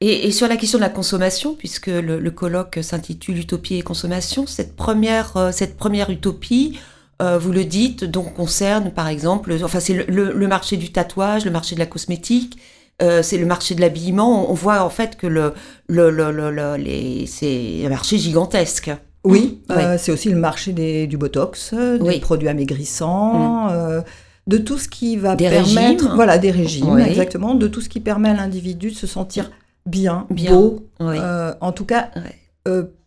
et, 0.00 0.30
sur 0.30 0.46
la 0.46 0.56
question 0.56 0.78
de 0.78 0.84
la 0.84 0.88
consommation, 0.88 1.56
puisque 1.56 1.88
le, 1.88 2.30
colloque 2.30 2.78
s'intitule 2.80 3.38
Utopie 3.38 3.74
et 3.74 3.82
consommation, 3.82 4.46
cette 4.46 4.76
première, 4.76 5.36
euh, 5.36 5.50
cette 5.50 5.76
première 5.76 6.10
utopie, 6.10 6.78
euh, 7.20 7.38
vous 7.38 7.50
le 7.50 7.64
dites, 7.64 8.04
donc 8.04 8.34
concerne 8.34 8.92
par 8.92 9.08
exemple, 9.08 9.52
enfin 9.64 9.80
c'est 9.80 10.06
le, 10.06 10.46
marché 10.46 10.76
du 10.76 10.92
tatouage, 10.92 11.44
le 11.44 11.50
marché 11.50 11.74
de 11.74 11.80
la 11.80 11.86
cosmétique, 11.86 12.56
euh, 13.02 13.22
c'est 13.22 13.38
le 13.38 13.46
marché 13.46 13.74
de 13.74 13.80
l'habillement. 13.80 14.50
On 14.50 14.54
voit 14.54 14.82
en 14.82 14.90
fait 14.90 15.16
que 15.16 15.26
le, 15.26 15.52
le, 15.88 16.10
le, 16.10 16.30
le- 16.30 16.76
les, 16.76 17.26
c'est 17.26 17.84
un 17.84 17.88
marché 17.88 18.18
gigantesque. 18.18 18.90
Oui, 19.24 19.60
euh, 19.70 19.96
c'est 19.98 20.12
aussi 20.12 20.30
le 20.30 20.36
marché 20.38 20.72
des, 20.72 21.06
du 21.06 21.16
Botox, 21.18 21.72
euh, 21.74 21.98
des 21.98 22.04
Oui. 22.08 22.16
Mm. 22.16 22.20
produits 22.20 22.48
amaigrissants, 22.48 23.68
euh, 23.70 24.00
de 24.46 24.56
tout 24.56 24.78
ce 24.78 24.88
qui 24.88 25.16
va 25.18 25.36
Des 25.36 25.48
permettre, 25.50 26.04
régimes. 26.04 26.12
voilà, 26.14 26.38
des 26.38 26.50
régimes, 26.50 26.88
Oui. 26.94 27.02
exactement, 27.02 27.54
de 27.54 27.68
tout 27.68 27.82
ce 27.82 27.88
qui 27.90 28.00
permet 28.00 28.30
à 28.30 28.34
l'individu 28.34 28.90
de 28.90 28.94
se 28.96 29.06
sentir 29.06 29.50
bien, 29.84 30.26
Bien. 30.30 30.52
beau, 30.52 30.86
en 31.00 31.72
tout 31.72 31.84
cas 31.84 32.10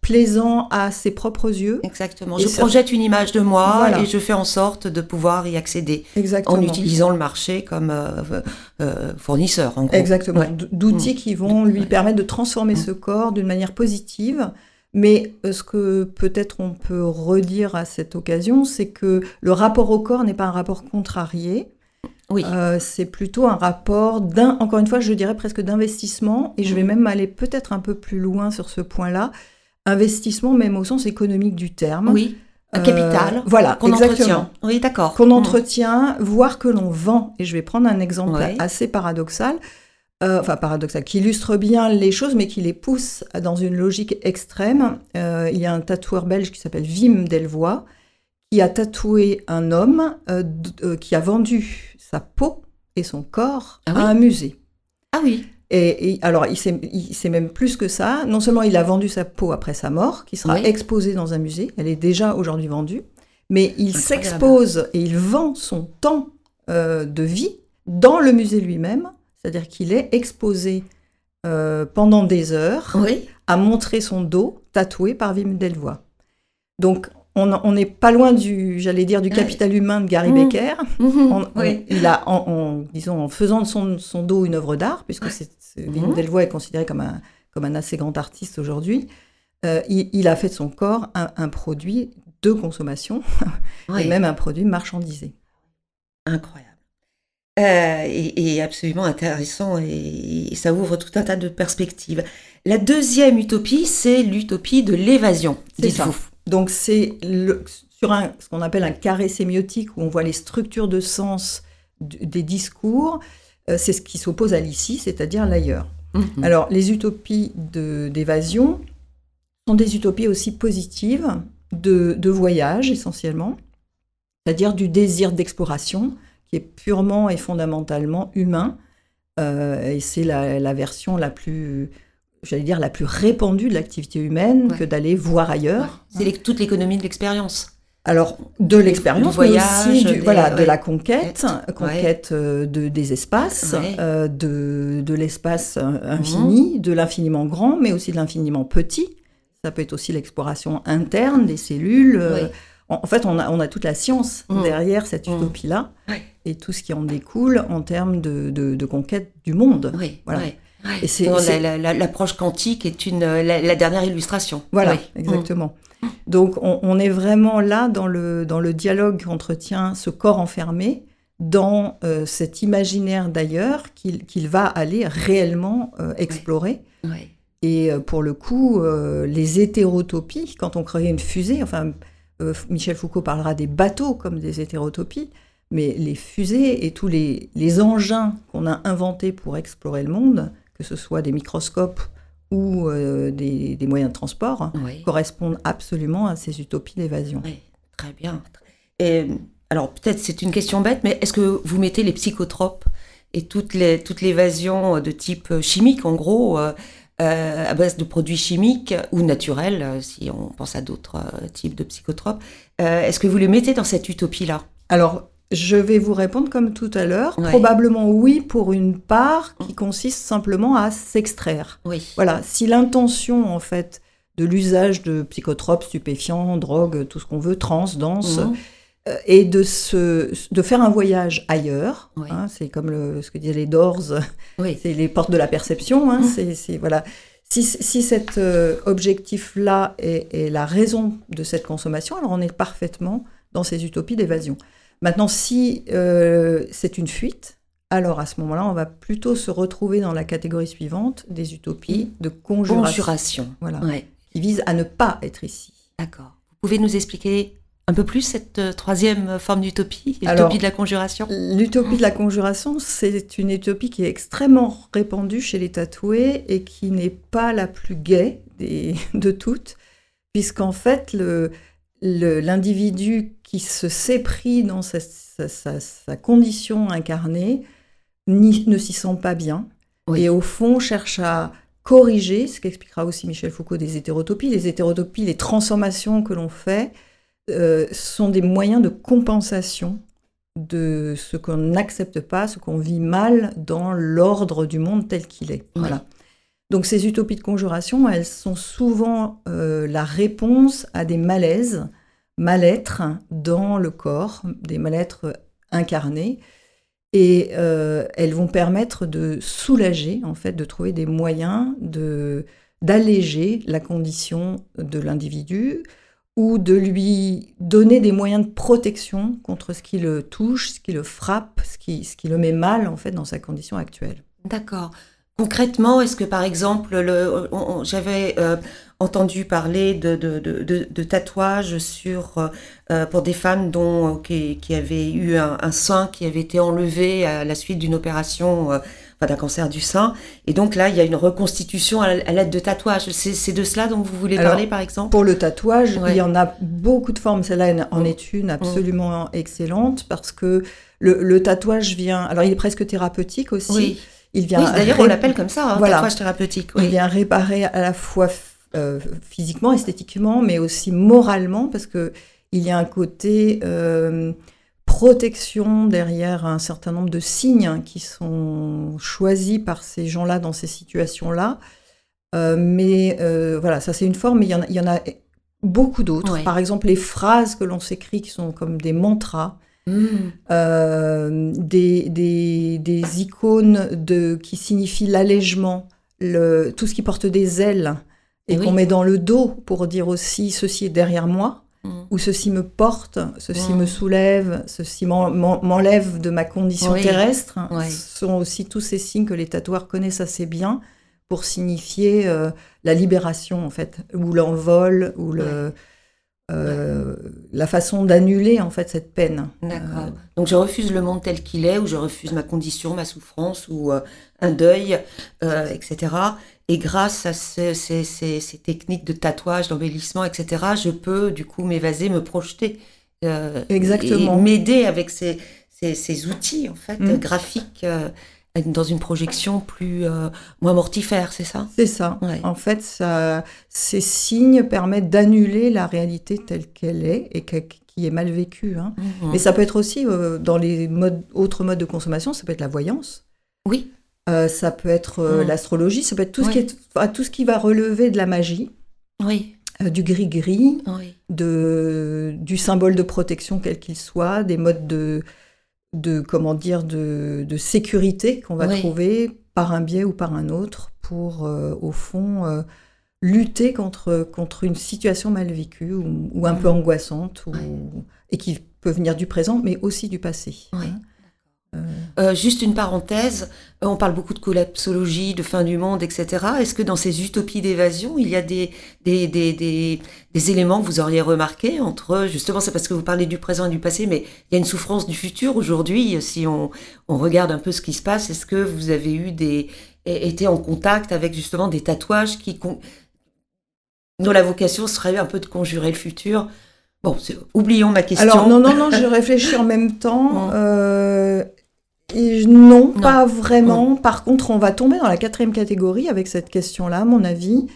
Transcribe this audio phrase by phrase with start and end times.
[0.04, 1.80] plaisant à ses propres yeux.
[1.82, 2.38] exactement.
[2.38, 4.00] et Je ça- projette une image de moi Voilà.
[4.02, 6.58] et je fais en sorte de pouvoir y accéder Exactement.
[6.58, 8.42] en utilisant le marché comme euh,
[8.82, 9.96] euh, fournisseur, en gros.
[9.98, 10.50] Exactement, Ouais.
[10.72, 12.86] d'outils qui vont lui permettre de transformer Mm.
[12.86, 14.52] ce corps d'une manière positive.
[14.96, 19.90] Mais euh, ce que peut-être on peut redire à cette occasion, c'est que le rapport
[19.90, 21.70] au corps n'est pas un rapport contrarié.
[22.30, 22.44] Oui.
[22.46, 26.76] Euh, c'est plutôt un rapport d'un, encore une fois, je dirais presque d'investissement, et je
[26.76, 26.88] vais Mm.
[26.88, 29.32] même aller peut-être un peu plus loin sur ce point-là.
[29.86, 32.10] Investissement même au sens économique du terme.
[32.14, 32.38] Oui,
[32.72, 34.50] un Euh, capital voilà, qu'on entretient.
[34.64, 35.14] Oui, d'accord.
[35.14, 35.32] qu'on Mm.
[35.34, 37.34] entretient, voire que l'on vend.
[37.40, 38.56] Et je vais prendre un exemple Ouais.
[38.60, 39.56] assez paradoxal,
[40.24, 44.16] euh, enfin paradoxal, qui illustre bien les choses, mais qui les pousse dans une logique
[44.22, 45.00] extrême.
[45.18, 47.84] Euh, il y a un tatoueur belge qui s'appelle Wim Delvoye,
[48.52, 50.44] qui a tatoué un homme euh,
[50.84, 52.62] euh, qui a vendu sa peau
[52.96, 54.56] et son corps Ah oui à un musée.
[55.12, 58.26] Ah oui, Et, et alors, il sait, il sait même plus que ça.
[58.28, 60.62] Non seulement il a vendu sa peau après sa mort, qui sera Oui.
[60.66, 63.02] exposée dans un musée, elle est déjà aujourd'hui vendue,
[63.50, 66.28] mais il s'expose et il vend son temps
[66.70, 69.10] euh, de vie dans le musée lui-même,
[69.42, 70.84] c'est-à-dire qu'il est exposé
[71.46, 76.00] euh, pendant des heures oui, à montrer son dos tatoué par Wim Delvoye.
[76.80, 79.36] Donc, on n'est pas loin du, j'allais dire, du Ouais.
[79.36, 80.36] capital humain de Gary Mm.
[80.36, 80.74] Becker.
[81.00, 81.84] On- on- oui.
[81.90, 85.32] il a, en, en- disons, en faisant de son, son dos une œuvre d'art, puisque
[85.32, 86.14] c'est, Wim Mhm.
[86.16, 89.08] Delvoye est considéré comme un, comme un assez grand artiste aujourd'hui,
[89.66, 92.12] euh, il, il a fait de son corps un, un produit
[92.42, 93.22] de consommation
[93.90, 94.04] Oui.
[94.04, 95.34] et même un produit marchandisé.
[96.26, 96.70] Incroyable.
[97.60, 102.24] Euh, et, et absolument intéressant et, et ça ouvre tout un tas de perspectives.
[102.66, 106.10] La deuxième utopie, c'est l'utopie de l'évasion, C'est ça.
[106.48, 107.14] Donc c'est
[107.92, 111.62] sur un, ce qu'on appelle un carré sémiotique où on voit les structures de sens
[112.02, 113.20] des discours,
[113.68, 115.88] c'est ce qui s'oppose à l'ici, c'est-à-dire l'ailleurs.
[116.14, 116.44] Mhm.
[116.44, 118.82] Alors, les utopies de- d'évasion
[119.68, 121.28] sont des utopies aussi positives,
[121.72, 123.58] de, de voyage essentiellement,
[124.46, 126.14] c'est-à-dire du désir d'exploration
[126.48, 128.78] qui est purement et fondamentalement humain.
[129.40, 131.90] Euh, et c'est la, la version la plus,
[132.44, 134.78] j'allais dire, la plus répandue de l'activité humaine Ouais.
[134.78, 136.06] que d'aller voir ailleurs.
[136.10, 137.73] C'est toute l'économie de l'expérience.
[138.06, 143.14] Alors, de l'expérience, mais aussi du- des- voilà, de la conquête, conquête euh, de, des
[143.14, 143.96] espaces, Ouais.
[144.00, 149.08] euh, de, de l'espace euh, infini, de l'infiniment grand, mais aussi de l'infiniment petit.
[149.64, 152.18] Ça peut être aussi l'exploration interne des cellules.
[152.20, 152.48] euh,
[152.90, 154.64] en, en fait, on a, on a toute la science Mm.
[154.64, 155.38] derrière cette Mm.
[155.38, 156.22] utopie-là Ouais.
[156.44, 159.94] et tout ce qui en découle en termes de, de- de conquête du monde.
[160.26, 160.42] Voilà.
[161.02, 164.62] Et c'est- L'approche quantique est une, la, la dernière illustration.
[164.72, 165.00] Voilà, Oui.
[165.16, 165.74] exactement.
[166.28, 171.06] Donc on, on est vraiment là dans le, dans le dialogue qu'entretient ce corps enfermé,
[171.40, 176.82] dans euh, cet imaginaire d'ailleurs qu'il qu'il va aller réellement euh, explorer.
[177.04, 177.10] Mm.
[177.12, 177.30] Oui.
[177.62, 181.94] Et euh, pour le coup, euh, les hétérotopies, quand on crée une fusée, enfin
[182.42, 185.30] euh, Michel Foucault parlera des bateaux comme des hétérotopies,
[185.72, 190.52] mais les fusées et tous les, les engins qu'on a inventés pour explorer le monde,
[190.84, 192.02] que ce soit des microscopes
[192.52, 195.02] ou euh, des, des moyens de transport, Oui.
[195.04, 197.42] correspondent absolument à ces utopies d'évasion.
[197.44, 197.60] Oui,
[197.98, 198.44] très bien.
[199.00, 199.28] Et,
[199.70, 202.86] alors, peut-être c'est une question bête, mais est-ce que vous mettez les psychotropes
[203.34, 206.74] et toute l'évasion de type chimique, en gros, euh,
[207.22, 211.48] euh, à base de produits chimiques ou naturels, euh, si on pense à d'autres euh,
[211.48, 212.44] types de psychotropes,
[212.82, 214.64] euh, est-ce que vous les mettez dans cette utopie-là?
[214.90, 217.38] Alors, je vais vous répondre comme tout à l'heure.
[217.40, 217.50] Ouais.
[217.50, 221.80] Probablement oui pour une part qui consiste simplement à s'extraire.
[221.86, 222.06] Oui.
[222.16, 224.02] Voilà, si l'intention en fait
[224.38, 228.56] de l'usage de psychotropes, stupéfiants, drogues, tout ce qu'on veut, trans, danse, Mhm.
[229.10, 232.10] euh, est de, se, de faire un voyage ailleurs.
[232.18, 232.28] Oui.
[232.32, 234.02] hein, c'est comme le- ce que disaient les Doors,
[234.58, 234.78] Oui.
[234.82, 236.10] c'est les portes de la perception.
[236.10, 236.54] hein, Mhm.
[236.56, 237.04] c'est- voilà.
[237.48, 242.52] Si, si cet euh, objectif-là est, est la raison de cette consommation, alors on est
[242.52, 244.58] parfaitement dans ces utopies d'évasion.
[245.04, 247.58] Maintenant, si euh, c'est une fuite,
[247.90, 252.12] alors à ce moment-là, on va plutôt se retrouver dans la catégorie suivante des utopies
[252.22, 253.56] de conjuration, Conjuration.
[253.62, 254.08] Voilà, Ouais.
[254.32, 255.74] qui visent à ne pas être ici.
[256.00, 256.32] D'accord.
[256.50, 257.54] Vous pouvez nous expliquer
[257.88, 261.28] un peu plus cette euh, troisième forme d'utopie, l'utopie de la conjuration?
[261.30, 266.64] L'utopie de la conjuration, c'est une utopie qui est extrêmement répandue chez les tatoués et
[266.64, 269.76] qui n'est pas la plus gaie des- de toutes,
[270.32, 271.14] puisqu'en fait,
[272.02, 277.62] l'individu qui se s'est pris dans sa, sa- sa- sa condition incarnée
[278.26, 279.68] ne s'y sent pas bien.
[280.16, 281.52] Et au fond, cherche à
[281.84, 284.50] corriger, ce qu'expliquera aussi Michel Foucault des hétérotopies.
[284.50, 286.94] Les hétérotopies, les transformations que l'on fait,
[287.52, 290.00] euh, sont des moyens de compensation
[290.60, 295.52] de ce qu'on n'accepte pas, ce qu'on vit mal dans l'ordre du monde tel qu'il
[295.52, 295.66] est.
[295.76, 296.06] Voilà.
[296.72, 301.86] Donc ces utopies de conjuration, elles sont souvent euh, la réponse à des malaises,
[302.38, 305.34] mal-être dans le corps, des mal-être
[305.72, 306.40] incarnés,
[307.14, 312.46] et euh, elles vont permettre de soulager, en fait, de trouver des moyens de
[312.82, 315.84] d'alléger la condition de l'individu
[316.36, 320.92] ou de lui donner des moyens de protection contre ce qui le touche, ce qui
[320.92, 324.24] le frappe, ce qui, ce qui le met mal en fait dans sa condition actuelle.
[324.44, 324.92] D'accord.
[325.38, 326.94] Concrètement, est-ce que par exemple,
[327.84, 328.58] j'avais euh,
[329.04, 332.50] entendu parler de, de, de, tatouages sur,
[332.92, 337.26] euh, pour des femmes dont, qui, qui avaient eu un, sein qui avait été enlevé
[337.26, 338.80] à la suite d'une opération, euh,
[339.20, 340.14] enfin, d'un cancer du sein.
[340.48, 343.10] Et donc là, il y a une reconstitution à, l'aide de tatouages.
[343.10, 345.12] C'est de cela dont vous voulez parler, par exemple?
[345.12, 347.44] Pour le tatouage, il y en a beaucoup de formes.
[347.44, 348.06] Celle-là en mm.
[348.06, 350.64] est une absolument excellente parce que
[351.00, 352.24] le, le, tatouage vient.
[352.24, 353.72] Alors, il est presque thérapeutique aussi.
[353.74, 354.00] Oui.
[354.34, 354.72] Il vient.
[354.72, 356.72] D'ailleurs, on l'appelle comme ça, hein, tatouage thérapeutique.
[356.78, 358.28] Il vient réparer à la fois
[358.76, 362.14] euh, physiquement, esthétiquement, mais aussi moralement, parce que
[362.52, 364.34] il y a un côté euh,
[364.86, 370.68] protection derrière un certain nombre de signes qui sont choisis par ces gens-là dans ces
[370.68, 371.60] situations-là.
[372.36, 373.18] Euh, mais
[373.60, 375.00] voilà, ça c'est une forme, mais il y en a, il y en a
[375.64, 376.44] beaucoup d'autres.
[376.44, 379.58] Par exemple, les phrases que l'on s'écrit qui sont comme des mantras.
[380.50, 385.90] Euh, des, des, des, icônes de, qui signifient l'allègement,
[386.22, 387.96] tout ce qui porte des ailes
[388.48, 392.04] et qu'on met dans le dos pour dire aussi ceci est derrière moi, mm.
[392.12, 393.78] ou ceci me porte, ceci mm.
[393.78, 397.60] me soulève, ceci m'enlève de ma condition terrestre.
[397.90, 400.82] Ce sont aussi tous ces signes que les tatoueurs connaissent assez bien
[401.30, 402.52] pour signifier euh,
[402.84, 405.74] la libération en fait, ou l'envol, ou le
[406.52, 407.16] euh,
[407.54, 409.48] la façon d'annuler en fait cette peine.
[409.62, 410.08] D'accord.
[410.08, 413.06] Euh, Donc je refuse le monde tel qu'il est, ou je refuse ma condition, ma
[413.06, 414.02] souffrance, ou euh,
[414.42, 415.00] un deuil,
[415.42, 416.14] etc.
[416.70, 417.74] Et grâce à ces,
[418.64, 422.80] techniques de tatouage, d'embellissement, etc., je peux du coup m'évaser, me projeter.
[423.70, 424.38] Exactement.
[424.38, 425.38] m'aider avec ces,
[426.28, 427.18] outils en fait mm.
[427.20, 427.86] graphiques
[428.62, 430.30] dans une projection plus euh,
[430.62, 431.68] moins mortifère, c'est ça?
[431.76, 432.20] C'est ça.
[432.44, 438.12] En fait, ça, ces signes permettent d'annuler la réalité telle qu'elle est et qui est
[438.12, 438.78] mal vécue.
[438.78, 438.94] Hein.
[438.98, 439.32] Mhm.
[439.32, 442.52] Mais ça peut être aussi euh, dans les modes, autres modes de consommation, ça peut
[442.52, 443.26] être la voyance.
[443.68, 443.92] Oui.
[444.30, 445.48] Euh, ça peut être mhm.
[445.48, 446.78] l'astrologie, ça peut être tout, ce qui est,
[447.14, 448.72] tout ce qui va relever de la magie.
[449.24, 449.56] Oui.
[449.80, 450.84] du gris-gris,
[451.30, 455.24] de, du symbole de protection quel qu'il soit, des modes de,
[455.94, 460.92] de comment dire de, sécurité qu'on va trouver par un biais ou par un autre
[461.02, 462.64] pour euh, au fond euh,
[463.22, 467.46] lutter contre contre une situation mal vécue ou, un peu angoissante
[468.32, 470.56] et qui peut venir du présent mais aussi du passé.
[470.74, 471.00] Hein.
[472.20, 473.50] Euh, juste une parenthèse,
[473.84, 476.46] euh, on parle beaucoup de collapsologie, de fin du monde, etc.
[476.60, 478.72] Est-ce que dans ces utopies d'évasion, il y a des,
[479.04, 483.26] des, des, des, éléments que vous auriez remarqués entre, justement, c'est parce que vous parlez
[483.26, 486.22] du présent et du passé, mais il y a une souffrance du futur aujourd'hui.
[486.22, 486.70] Si on,
[487.08, 489.70] on regarde un peu ce qui se passe, est-ce que vous avez eu des,
[490.06, 492.60] été en contact avec justement des tatouages qui,
[494.20, 496.48] dont la vocation serait un peu de conjurer le futur?
[497.04, 497.18] Bon,
[497.54, 498.32] oublions ma question.
[498.32, 500.52] Alors non, non, non, je réfléchis en même temps.
[500.54, 501.44] Euh,
[502.48, 503.96] non, pas vraiment.
[503.96, 507.68] Par contre, on va tomber dans la quatrième catégorie avec cette question-là, à mon avis,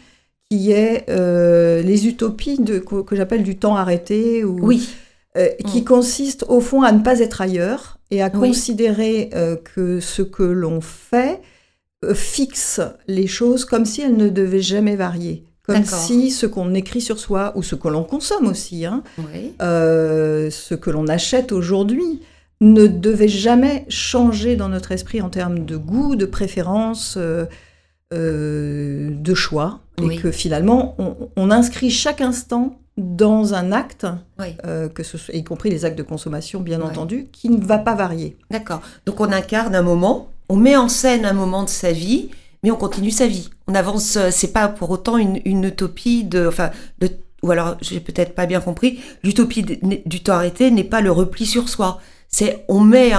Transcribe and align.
qui 0.50 0.72
est 0.72 1.06
euh, 1.10 1.82
les 1.82 2.08
utopies 2.08 2.60
de, 2.60 2.80
que, 2.80 3.16
j'appelle 3.16 3.44
du 3.44 3.58
temps 3.58 3.76
arrêté. 3.76 4.44
Ou, 4.44 4.60
oui. 4.62 4.90
Euh, 5.38 5.50
qui 5.68 5.82
mm. 5.82 5.86
consiste 5.86 6.46
au 6.48 6.60
fond 6.60 6.82
à 6.82 6.92
ne 6.92 7.02
pas 7.04 7.20
être 7.20 7.42
ailleurs 7.42 8.00
et 8.10 8.24
à 8.24 8.32
considérer 8.32 9.30
euh, 9.36 9.56
que 9.56 10.00
ce 10.00 10.24
que 10.24 10.44
l'on 10.44 10.82
fait 10.82 11.42
fixe 12.14 12.80
les 13.08 13.28
choses 13.28 13.66
comme 13.66 13.86
si 13.86 14.02
elles 14.02 14.16
ne 14.16 14.30
devaient 14.30 14.62
jamais 14.62 14.96
varier. 14.96 15.44
Comme 15.64 15.84
si 15.84 16.32
ce 16.32 16.46
qu'on 16.46 16.74
écrit 16.76 17.02
sur 17.02 17.20
soi, 17.20 17.52
ou 17.56 17.62
ce 17.62 17.76
que 17.76 17.90
l'on 17.90 18.04
consomme 18.04 18.48
aussi, 18.48 18.86
hein, 18.86 19.04
ce 19.60 20.74
que 20.76 20.90
l'on 20.90 21.08
achète 21.08 21.52
aujourd'hui, 21.52 22.22
ne 22.62 22.88
devait 22.88 23.28
jamais 23.28 23.86
changer 23.90 24.56
dans 24.56 24.70
notre 24.70 24.92
esprit 24.92 25.22
en 25.22 25.30
termes 25.30 25.66
de 25.66 25.78
goût, 25.78 26.16
de 26.16 26.26
préférence, 26.26 27.16
euh, 27.18 27.46
euh, 28.14 29.10
de 29.12 29.34
choix, 29.34 29.82
et 30.02 30.18
que 30.18 30.32
finalement 30.32 30.96
on, 31.36 31.52
inscrit 31.52 31.90
chaque 31.90 32.22
instant 32.22 32.80
dans 32.98 33.54
un 33.54 33.72
acte, 33.72 34.08
euh, 34.66 34.90
que 34.90 35.04
ce 35.04 35.18
soit, 35.18 35.36
y 35.36 35.44
compris 35.44 35.70
les 35.70 35.86
actes 35.86 35.98
de 35.98 36.04
consommation 36.04 36.62
bien 36.62 36.82
entendu, 36.82 37.28
qui 37.32 37.50
ne 37.50 37.64
va 37.64 37.78
pas 37.78 37.96
varier. 37.96 38.38
D'accord. 38.50 38.82
Donc 39.06 39.20
on 39.20 39.32
incarne 39.32 39.76
un 39.76 39.82
moment, 39.82 40.32
on 40.50 40.56
met 40.56 40.76
en 40.76 40.90
scène 40.90 41.26
un 41.26 41.34
moment 41.34 41.64
de 41.64 41.70
sa 41.70 41.92
vie, 41.92 42.30
mais 42.64 42.72
on 42.72 42.76
continue 42.76 43.12
sa 43.12 43.28
vie. 43.28 43.50
On 43.68 43.76
avance. 43.76 44.18
C'est 44.32 44.54
pas 44.54 44.68
pour 44.68 44.90
autant 44.90 45.18
une, 45.18 45.64
utopie 45.64 46.24
de, 46.24 46.48
enfin, 46.48 46.72
de, 47.00 47.10
ou 47.44 47.52
alors 47.52 47.78
j'ai 47.82 48.00
peut-être 48.00 48.34
pas 48.34 48.48
bien 48.48 48.62
compris. 48.62 49.00
L'utopie 49.24 49.64
du 49.64 50.24
temps 50.24 50.34
arrêté 50.34 50.72
n'est 50.72 50.84
pas 50.84 51.02
le 51.02 51.12
repli 51.12 51.46
sur 51.46 51.70
soi 51.70 52.00
c'est 52.28 52.66
on 52.68 52.82
met 52.82 53.14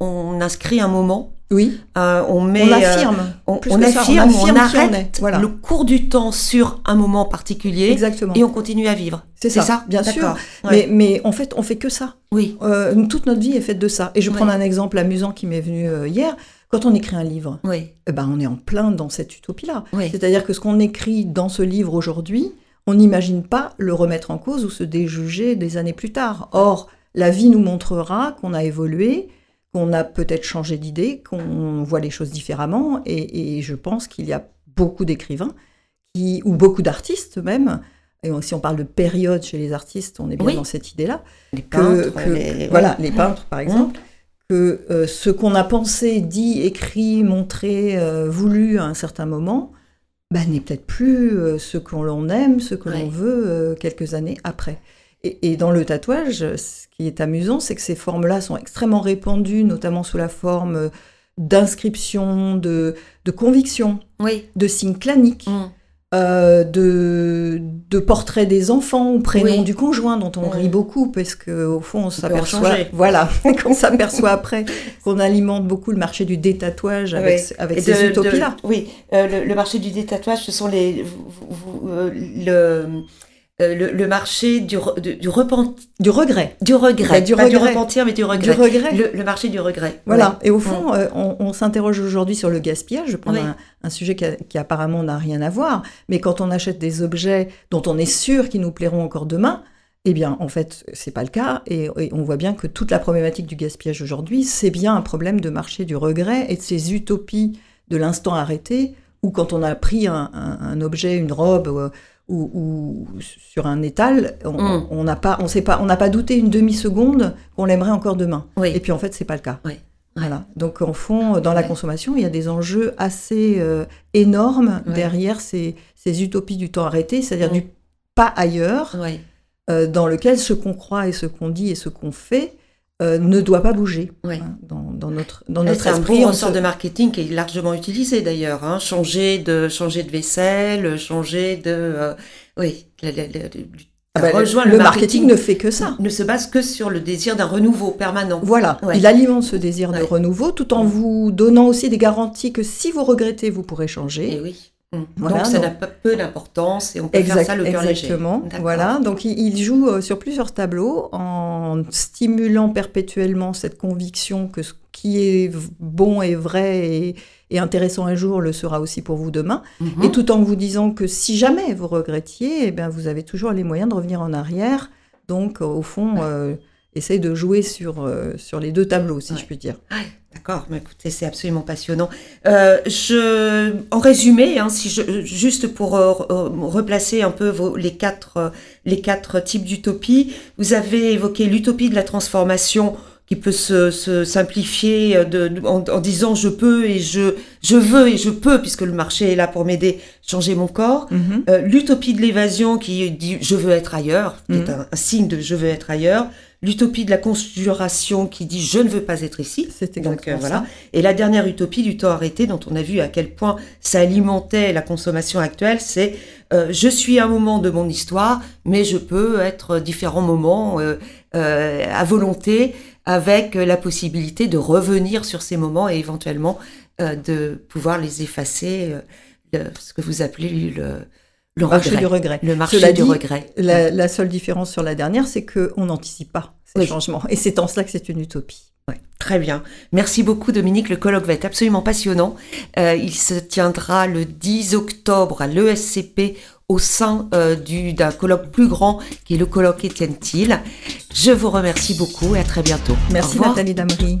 on 0.00 0.40
inscrit 0.40 0.80
un 0.80 0.88
moment. 0.88 1.32
Oui. 1.52 1.80
Euh, 1.98 2.22
on 2.28 2.42
met. 2.42 2.62
On 2.62 2.72
affirme. 2.72 3.34
on, 3.46 3.82
affirme, 3.82 4.30
on, 4.30 4.54
arrête 4.54 5.20
le 5.20 5.48
cours 5.48 5.84
du 5.84 6.08
temps 6.08 6.30
sur 6.30 6.80
un 6.84 6.94
moment 6.94 7.24
particulier. 7.24 7.90
Exactement. 7.90 8.34
Et 8.34 8.44
on 8.44 8.50
continue 8.50 8.86
à 8.86 8.94
vivre. 8.94 9.24
C'est 9.34 9.50
ça, 9.50 9.84
bien 9.88 10.02
sûr. 10.02 10.36
Mais, 10.70 10.86
mais 10.90 11.20
en 11.24 11.32
fait, 11.32 11.52
on 11.56 11.62
fait 11.62 11.76
que 11.76 11.88
ça. 11.88 12.14
Oui. 12.32 12.56
Euh, 12.62 13.06
toute 13.06 13.26
notre 13.26 13.40
vie 13.40 13.56
est 13.56 13.60
faite 13.60 13.78
de 13.80 13.88
ça. 13.88 14.12
Et 14.14 14.20
je 14.20 14.30
vais 14.30 14.36
prendre 14.36 14.52
un 14.52 14.60
exemple 14.60 14.98
amusant 14.98 15.32
qui 15.32 15.46
m'est 15.46 15.60
venu 15.60 15.88
euh, 15.88 16.06
hier. 16.06 16.36
Quand 16.68 16.86
on 16.86 16.94
écrit 16.94 17.16
un 17.16 17.24
livre, 17.24 17.58
Oui. 17.64 17.88
eh 18.06 18.12
ben, 18.12 18.30
on 18.32 18.38
est 18.38 18.46
en 18.46 18.54
plein 18.54 18.92
dans 18.92 19.08
cette 19.08 19.36
utopie-là. 19.36 19.82
Oui. 19.92 20.08
C'est-à-dire 20.08 20.44
que 20.44 20.52
ce 20.52 20.60
qu'on 20.60 20.78
écrit 20.78 21.24
dans 21.24 21.48
ce 21.48 21.62
livre 21.62 21.94
aujourd'hui, 21.94 22.52
on 22.86 22.94
n'imagine 22.94 23.42
pas 23.42 23.72
le 23.76 23.92
remettre 23.92 24.30
en 24.30 24.38
cause 24.38 24.64
ou 24.64 24.70
se 24.70 24.84
déjuger 24.84 25.56
des 25.56 25.78
années 25.78 25.92
plus 25.92 26.12
tard. 26.12 26.48
Or, 26.52 26.86
la 27.14 27.30
vie 27.30 27.48
nous 27.48 27.58
montrera 27.60 28.36
qu'on 28.40 28.54
a 28.54 28.62
évolué, 28.64 29.28
qu'on 29.72 29.92
a 29.92 30.04
peut-être 30.04 30.44
changé 30.44 30.78
d'idée, 30.78 31.22
qu'on 31.28 31.82
voit 31.84 32.00
les 32.00 32.10
choses 32.10 32.30
différemment, 32.30 33.02
et, 33.06 33.58
et 33.58 33.62
je 33.62 33.74
pense 33.74 34.06
qu'il 34.08 34.26
y 34.26 34.32
a 34.32 34.46
beaucoup 34.76 35.04
d'écrivains 35.04 35.54
qui, 36.14 36.42
ou 36.44 36.54
beaucoup 36.54 36.82
d'artistes 36.82 37.38
même, 37.38 37.80
et 38.22 38.30
si 38.42 38.52
on 38.54 38.60
parle 38.60 38.76
de 38.76 38.82
période 38.82 39.42
chez 39.42 39.58
les 39.58 39.72
artistes, 39.72 40.20
on 40.20 40.30
est 40.30 40.36
bien 40.36 40.46
Oui. 40.46 40.54
dans 40.54 40.64
cette 40.64 40.92
idée-là, 40.92 41.22
Les 41.52 41.62
que, 41.62 41.76
peintres, 41.78 42.24
que- 42.24 42.30
les... 42.30 42.68
voilà, 42.68 42.96
les 42.98 43.10
peintres 43.12 43.44
par 43.46 43.60
exemple, 43.60 43.98
Mmh. 43.98 44.02
que 44.56 44.80
euh, 44.90 45.06
ce 45.06 45.30
qu'on 45.30 45.54
a 45.54 45.62
pensé, 45.64 46.20
dit, 46.20 46.62
écrit, 46.62 47.22
montré, 47.22 47.96
euh, 47.96 48.28
voulu 48.28 48.78
à 48.78 48.84
un 48.84 48.94
certain 48.94 49.24
moment, 49.26 49.70
bah, 50.32 50.40
n'est 50.48 50.58
peut-être 50.60 50.86
plus 50.86 51.38
euh, 51.38 51.56
ce 51.58 51.78
que 51.78 51.94
l'on 51.94 52.28
aime, 52.28 52.58
ce 52.60 52.74
que 52.74 52.88
Ouais. 52.88 53.00
l'on 53.02 53.08
veut 53.08 53.76
quelques 53.78 54.14
années 54.14 54.36
après. 54.42 54.78
Et, 55.22 55.52
et 55.52 55.56
dans 55.56 55.70
le 55.70 55.84
tatouage, 55.84 56.56
ce 56.56 56.86
qui 56.96 57.06
est 57.06 57.20
amusant, 57.20 57.60
c'est 57.60 57.74
que 57.74 57.82
ces 57.82 57.94
formes-là 57.96 58.40
sont 58.40 58.56
extrêmement 58.56 59.00
répandues, 59.00 59.64
notamment 59.64 60.02
sous 60.02 60.16
la 60.16 60.28
forme 60.28 60.90
d'inscriptions, 61.36 62.56
de, 62.56 62.94
de 63.24 63.30
convictions, 63.30 63.98
Oui. 64.18 64.44
de 64.56 64.66
signes 64.68 64.96
claniques 64.96 65.46
Mm. 65.48 65.70
euh, 66.14 66.64
de, 66.64 67.60
de 67.88 67.98
portraits 68.00 68.48
des 68.48 68.70
enfants 68.70 69.12
ou 69.12 69.20
prénoms 69.20 69.58
Oui. 69.58 69.64
du 69.64 69.74
conjoint 69.74 70.16
dont 70.16 70.32
on 70.36 70.50
Oui. 70.50 70.62
rit 70.62 70.68
beaucoup 70.68 71.10
parce 71.12 71.34
que 71.36 71.64
au 71.66 71.80
fond 71.80 72.06
on 72.06 72.10
s'aperçoit 72.10 72.74
voilà 72.92 73.28
qu'on 73.62 73.74
s'aperçoit 73.74 74.30
après 74.30 74.64
qu'on 75.04 75.18
alimente 75.20 75.68
beaucoup 75.68 75.92
le 75.92 75.98
marché 75.98 76.24
du 76.24 76.36
détatouage 76.36 77.14
avec, 77.14 77.40
Oui. 77.50 77.56
avec 77.58 77.78
Et 77.78 77.80
ces 77.82 78.02
de- 78.04 78.08
utopies 78.10 78.38
là 78.38 78.56
de- 78.62 78.66
oui, 78.68 78.88
euh, 79.12 79.28
le, 79.28 79.46
le 79.48 79.54
marché 79.54 79.78
du 79.78 79.90
détatouage, 79.92 80.42
ce 80.44 80.50
sont 80.52 80.66
les, 80.66 81.02
vous- 81.04 81.28
vous- 81.48 81.88
euh, 81.88 82.10
le, 82.12 83.02
euh, 83.60 83.74
le, 83.74 83.92
le 83.92 84.06
marché 84.08 84.60
du, 84.60 84.76
re- 84.78 84.98
du, 85.00 85.14
du 85.16 85.28
repenti- 85.28 85.88
du 86.00 86.10
regret 86.10 86.56
du 86.62 86.74
regret. 86.74 87.08
Bah, 87.08 87.20
du 87.20 87.34
Pas 87.36 87.48
du 87.48 87.56
repentir, 87.56 88.04
mais 88.06 88.12
du 88.12 88.22
du 88.22 88.50
regret. 88.50 88.94
Le, 88.94 89.10
le 89.16 89.24
marché 89.24 89.48
du 89.48 89.60
regret. 89.60 90.00
Voilà, 90.06 90.30
Ouais. 90.40 90.48
et 90.48 90.50
au 90.50 90.58
fond, 90.58 90.94
euh, 90.94 91.06
on, 91.14 91.36
on 91.40 91.52
s'interroge 91.52 91.98
aujourd'hui 92.00 92.34
sur 92.36 92.50
le 92.50 92.58
gaspillage. 92.58 93.08
Je 93.10 93.16
prends 93.16 93.34
un, 93.34 93.56
un 93.82 93.90
sujet 93.90 94.14
qui, 94.16 94.24
a- 94.24 94.36
qui 94.36 94.58
apparemment 94.58 95.02
n'a 95.02 95.18
rien 95.18 95.40
à 95.42 95.50
voir, 95.50 95.82
mais 96.08 96.20
quand 96.20 96.40
on 96.40 96.50
achète 96.50 96.78
des 96.78 97.02
objets 97.02 97.48
dont 97.70 97.82
on 97.86 97.98
est 97.98 98.06
sûr 98.06 98.48
qu'ils 98.48 98.60
nous 98.62 98.72
plairont 98.72 99.02
encore 99.02 99.26
demain, 99.26 99.62
eh 100.06 100.14
bien, 100.14 100.38
en 100.40 100.48
fait, 100.48 100.84
c'est 100.94 101.10
pas 101.10 101.22
le 101.22 101.28
cas, 101.28 101.60
et, 101.66 101.90
et 101.98 102.08
on 102.14 102.22
voit 102.22 102.38
bien 102.38 102.54
que 102.54 102.66
toute 102.66 102.90
la 102.90 102.98
problématique 102.98 103.46
du 103.46 103.54
gaspillage 103.56 104.00
aujourd'hui, 104.00 104.44
c'est 104.44 104.70
bien 104.70 104.94
un 104.96 105.02
problème 105.02 105.40
de 105.42 105.50
marché 105.50 105.84
du 105.84 105.94
regret 105.94 106.46
et 106.48 106.56
de 106.56 106.62
ces 106.62 106.94
utopies 106.94 107.58
de 107.88 107.98
l'instant 107.98 108.32
arrêté, 108.34 108.94
où 109.22 109.30
quand 109.30 109.52
on 109.52 109.62
a 109.62 109.74
pris 109.74 110.06
un, 110.06 110.30
un- 110.32 110.58
un 110.62 110.80
objet, 110.80 111.16
une 111.18 111.32
robe 111.32 111.68
euh, 111.68 111.90
ou, 112.30 112.50
ou 112.54 113.20
sur 113.20 113.66
un 113.66 113.82
étal, 113.82 114.38
on 114.44 114.52
Mm. 114.52 114.86
on 114.90 115.04
n'a 115.04 115.16
pas, 115.16 115.36
on 115.40 115.48
sait 115.48 115.62
pas, 115.62 115.78
on 115.82 115.86
n'a 115.86 115.96
pas 115.96 116.08
douté 116.08 116.36
une 116.38 116.48
demi 116.50 116.72
seconde 116.72 117.34
qu'on 117.56 117.64
l'aimerait 117.66 117.90
encore 117.90 118.16
demain. 118.16 118.46
Oui. 118.56 118.70
Et 118.74 118.80
puis 118.80 118.92
en 118.92 118.98
fait, 118.98 119.12
c'est 119.14 119.24
pas 119.24 119.34
le 119.36 119.42
cas. 119.42 119.58
Oui. 119.64 119.74
Voilà. 120.16 120.44
Donc 120.56 120.82
en 120.82 120.92
fond, 120.92 121.40
dans 121.40 121.52
la 121.52 121.62
consommation, 121.62 122.16
il 122.16 122.22
y 122.22 122.26
a 122.26 122.30
des 122.30 122.48
enjeux 122.48 122.94
assez 122.98 123.56
euh, 123.58 123.84
énormes 124.14 124.82
derrière 124.86 125.40
ces, 125.40 125.76
ces 125.94 126.22
utopies 126.22 126.56
du 126.56 126.70
temps 126.70 126.84
arrêté, 126.84 127.22
c'est-à-dire 127.22 127.50
Mm. 127.50 127.54
du 127.54 127.64
pas 128.14 128.32
ailleurs, 128.36 128.96
euh, 129.70 129.86
dans 129.86 130.06
lequel 130.08 130.36
ce 130.38 130.52
qu'on 130.52 130.74
croit 130.74 131.06
et 131.08 131.12
ce 131.12 131.26
qu'on 131.26 131.48
dit 131.48 131.70
et 131.70 131.74
ce 131.74 131.88
qu'on 131.88 132.12
fait 132.12 132.54
euh, 133.00 133.18
ne 133.18 133.40
doit 133.40 133.62
pas 133.62 133.72
bouger 133.72 134.12
Ouais. 134.24 134.40
hein, 134.42 134.56
dans, 134.62 134.90
dans 134.92 135.10
notre 135.10 135.44
dans 135.48 135.64
notre 135.64 135.82
C'est 135.82 135.88
un 135.90 135.98
bon 136.00 136.24
on 136.24 136.28
ressort 136.28 136.50
se- 136.50 136.54
de 136.54 136.60
marketing 136.60 137.10
qui 137.10 137.20
est 137.22 137.30
largement 137.32 137.72
utilisé 137.74 138.20
d'ailleurs. 138.20 138.64
Hein. 138.64 138.78
Changer 138.78 139.38
de 139.38 139.68
changer 139.68 140.02
de 140.02 140.10
vaisselle, 140.10 140.98
changer 140.98 141.56
de 141.56 141.70
euh, 141.70 142.14
oui. 142.58 142.86
le- 143.02 143.10
le- 143.10 143.48
Ah 144.16 144.20
bah, 144.22 144.30
le, 144.42 144.76
marketing 144.76 145.24
ne 145.26 145.36
fait 145.36 145.54
que 145.56 145.70
ça. 145.70 145.96
ne 146.00 146.08
se 146.08 146.24
base 146.24 146.48
que 146.48 146.62
sur 146.62 146.90
le 146.90 146.98
désir 147.00 147.36
d'un 147.36 147.44
renouveau 147.46 147.92
permanent. 147.92 148.40
Voilà, 148.42 148.78
Ouais. 148.82 148.98
il 148.98 149.06
alimente 149.06 149.44
ce 149.44 149.54
désir 149.56 149.92
de 149.92 149.98
Ouais. 149.98 150.02
renouveau 150.02 150.50
tout 150.50 150.74
en 150.74 150.84
vous 150.84 151.30
donnant 151.30 151.66
aussi 151.66 151.88
des 151.88 151.96
garanties 151.96 152.52
que 152.52 152.64
si 152.64 152.90
vous 152.90 153.04
regrettez, 153.04 153.50
vous 153.50 153.62
pourrez 153.62 153.86
changer. 153.86 154.34
Et 154.34 154.40
oui. 154.40 154.72
Mm. 154.92 155.02
Voilà, 155.18 155.36
donc 155.36 155.46
ça 155.46 155.58
n'a 155.60 155.70
pas 155.70 155.86
peu 155.86 156.16
d'importance 156.16 156.96
et 156.96 157.00
on 157.00 157.06
peut 157.08 157.18
Exact- 157.18 157.34
faire 157.36 157.46
ça 157.46 157.54
le 157.56 157.62
cœur 157.64 157.82
léger. 157.82 158.06
exactement. 158.06 158.42
Voilà. 158.60 158.98
Donc 158.98 159.24
il, 159.24 159.38
il 159.38 159.56
joue 159.62 159.88
euh, 159.88 160.00
sur 160.00 160.18
plusieurs 160.18 160.52
tableaux 160.52 161.08
en 161.12 161.82
stimulant 161.90 162.68
perpétuellement 162.70 163.52
cette 163.52 163.78
conviction 163.78 164.48
que 164.48 164.62
ce 164.64 164.72
qui 164.90 165.18
est 165.20 165.52
bon 165.78 166.22
et 166.22 166.34
vrai 166.34 166.88
et, 166.88 167.16
et 167.50 167.58
intéressant 167.60 168.06
un 168.06 168.16
jour 168.16 168.40
le 168.40 168.52
sera 168.52 168.80
aussi 168.80 169.00
pour 169.00 169.16
vous 169.16 169.30
demain. 169.30 169.62
Mhm. 169.80 170.02
Et 170.02 170.10
tout 170.10 170.32
en 170.32 170.42
vous 170.42 170.56
disant 170.56 170.90
que 170.90 171.06
si 171.06 171.38
jamais 171.38 171.72
vous 171.72 171.86
regrettiez, 171.86 172.66
eh 172.66 172.70
bien 172.72 172.88
vous 172.88 173.06
avez 173.06 173.22
toujours 173.22 173.52
les 173.52 173.62
moyens 173.62 173.88
de 173.90 173.94
revenir 173.94 174.20
en 174.20 174.32
arrière. 174.32 174.90
Donc 175.28 175.62
euh, 175.62 175.66
au 175.66 175.82
fond, 175.82 176.16
euh, 176.20 176.56
essaye 176.96 177.20
de 177.20 177.32
jouer 177.36 177.62
sur, 177.62 178.02
euh, 178.02 178.32
sur 178.38 178.58
les 178.58 178.72
deux 178.72 178.86
tableaux, 178.88 179.20
si 179.20 179.34
Ouais. 179.34 179.38
je 179.38 179.44
puis 179.46 179.56
dire. 179.56 179.76
D'accord, 180.32 180.66
mais 180.70 180.76
écoutez, 180.78 181.10
c'est 181.10 181.26
absolument 181.26 181.60
passionnant. 181.62 182.08
Euh, 182.46 182.78
je, 182.86 183.72
en 183.90 183.98
résumé, 183.98 184.60
hein, 184.60 184.68
si 184.68 184.88
je, 184.88 185.22
juste 185.22 185.66
pour 185.74 185.96
euh, 185.96 186.12
re- 186.12 186.66
replacer 186.70 187.22
un 187.22 187.32
peu 187.32 187.48
vos, 187.48 187.74
les, 187.76 187.94
quatre, 187.94 188.36
euh, 188.36 188.48
les 188.84 189.00
quatre 189.00 189.40
types 189.40 189.64
d'utopie, 189.64 190.32
vous 190.56 190.72
avez 190.72 191.12
évoqué 191.12 191.46
l'utopie 191.46 191.90
de 191.90 191.96
la 191.96 192.04
transformation 192.04 192.96
qui 193.26 193.34
peut 193.36 193.52
se, 193.52 193.90
se 193.90 194.22
simplifier 194.24 195.16
euh, 195.16 195.24
de, 195.24 195.48
de- 195.48 195.66
en, 195.66 195.82
en 195.82 196.00
disant 196.00 196.36
je 196.36 196.48
peux 196.48 196.84
et 196.88 197.00
je, 197.00 197.34
je 197.62 197.76
veux 197.76 198.08
et 198.08 198.16
je 198.16 198.30
peux, 198.30 198.60
puisque 198.60 198.82
le 198.82 198.92
marché 198.92 199.32
est 199.32 199.36
là 199.36 199.48
pour 199.48 199.64
m'aider, 199.64 199.98
changer 200.24 200.54
mon 200.54 200.68
corps. 200.68 201.08
Mhm. 201.10 201.44
Euh, 201.50 201.58
l'utopie 201.62 202.14
de 202.14 202.20
l'évasion 202.20 202.78
qui 202.78 203.10
dit 203.10 203.36
je 203.40 203.56
veux 203.56 203.72
être 203.72 203.96
ailleurs, 203.96 204.36
qui 204.46 204.58
est 204.58 204.68
Mhm. 204.68 204.70
un, 204.70 204.86
un 204.92 204.96
signe 204.96 205.26
de 205.26 205.40
je 205.40 205.56
veux 205.56 205.68
être 205.68 205.90
ailleurs. 205.90 206.28
L'utopie 206.62 207.06
de 207.06 207.10
la 207.10 207.16
conjuration 207.16 208.26
qui 208.26 208.44
dit 208.44 208.62
je 208.62 208.78
ne 208.80 208.88
veux 208.88 209.02
pas 209.02 209.22
être 209.22 209.40
ici. 209.40 209.68
C'est 209.76 209.98
Donc 209.98 210.28
euh, 210.28 210.36
voilà. 210.38 210.56
ça. 210.56 210.64
Et 210.92 211.00
la 211.02 211.14
dernière 211.14 211.46
utopie 211.46 211.82
du 211.82 211.96
temps 211.96 212.10
arrêté, 212.10 212.46
dont 212.46 212.60
on 212.70 212.76
a 212.76 212.82
vu 212.82 213.00
à 213.00 213.08
quel 213.08 213.30
point 213.34 213.56
ça 213.80 214.00
alimentait 214.00 214.72
la 214.74 214.82
consommation 214.82 215.40
actuelle, 215.40 215.80
c'est 215.80 216.16
euh, 216.52 216.68
je 216.70 216.88
suis 216.88 217.18
un 217.18 217.28
moment 217.28 217.60
de 217.60 217.70
mon 217.70 217.88
histoire, 217.88 218.42
mais 218.66 218.84
je 218.84 218.98
peux 218.98 219.40
être 219.40 219.78
différents 219.78 220.20
moments 220.20 220.80
euh, 220.80 220.96
euh, 221.34 221.84
à 221.90 222.04
volonté, 222.04 222.74
avec 223.06 223.54
la 223.54 223.76
possibilité 223.78 224.46
de 224.46 224.58
revenir 224.58 225.24
sur 225.24 225.40
ces 225.42 225.56
moments 225.56 225.88
et 225.88 225.96
éventuellement 225.96 226.58
euh, 227.00 227.16
de 227.16 227.64
pouvoir 227.68 227.96
les 227.98 228.22
effacer, 228.22 228.90
euh, 228.92 229.00
le- 229.54 229.70
ce 229.80 229.94
que 229.94 230.02
vous 230.02 230.20
appelez 230.20 230.50
le, 230.76 231.06
le 231.60 231.68
Marché 231.70 231.88
regret. 231.90 232.00
du 232.00 232.06
regret. 232.06 232.40
Le 232.42 232.56
marché 232.56 232.76
Cela 232.78 232.92
du 232.92 233.02
dit, 233.02 233.08
regret. 233.08 233.52
La, 233.56 233.90
la 233.90 234.08
seule 234.08 234.28
différence 234.28 234.70
sur 234.70 234.82
la 234.82 234.94
dernière, 234.94 235.26
c'est 235.26 235.44
qu'on 235.44 235.84
n'anticipe 235.86 236.32
pas 236.32 236.54
ces 236.64 236.80
Oui. 236.80 236.86
changements. 236.86 237.22
Et 237.28 237.36
c'est 237.36 237.58
en 237.58 237.66
cela 237.68 237.84
que 237.84 237.90
c'est 237.90 238.08
une 238.08 238.20
utopie. 238.20 238.62
Ouais, 238.88 239.00
très 239.18 239.38
bien. 239.38 239.62
Merci 239.92 240.22
beaucoup 240.22 240.50
Dominique. 240.52 240.88
Le 240.88 240.96
colloque 240.96 241.24
va 241.26 241.34
être 241.34 241.44
absolument 241.44 241.82
passionnant. 241.82 242.34
Euh, 242.78 242.94
il 242.96 243.14
se 243.14 243.34
tiendra 243.34 244.06
le 244.06 244.24
10 244.24 244.74
octobre 244.74 245.42
à 245.42 245.46
l'ESCP 245.46 246.36
au 246.68 246.78
sein 246.78 247.28
euh, 247.34 247.56
du- 247.56 247.92
d'un 247.92 248.10
colloque 248.12 248.50
plus 248.50 248.68
grand 248.68 249.00
qui 249.24 249.34
est 249.34 249.38
le 249.38 249.46
colloque 249.46 249.84
Étienne 249.84 250.16
Thiel. 250.16 250.60
Je 251.14 251.30
vous 251.32 251.50
remercie 251.50 251.94
beaucoup 251.94 252.34
et 252.34 252.38
à 252.40 252.44
très 252.44 252.62
bientôt. 252.62 252.96
Merci. 253.10 253.38
Nathalie 253.40 253.74
Damery. 253.74 254.18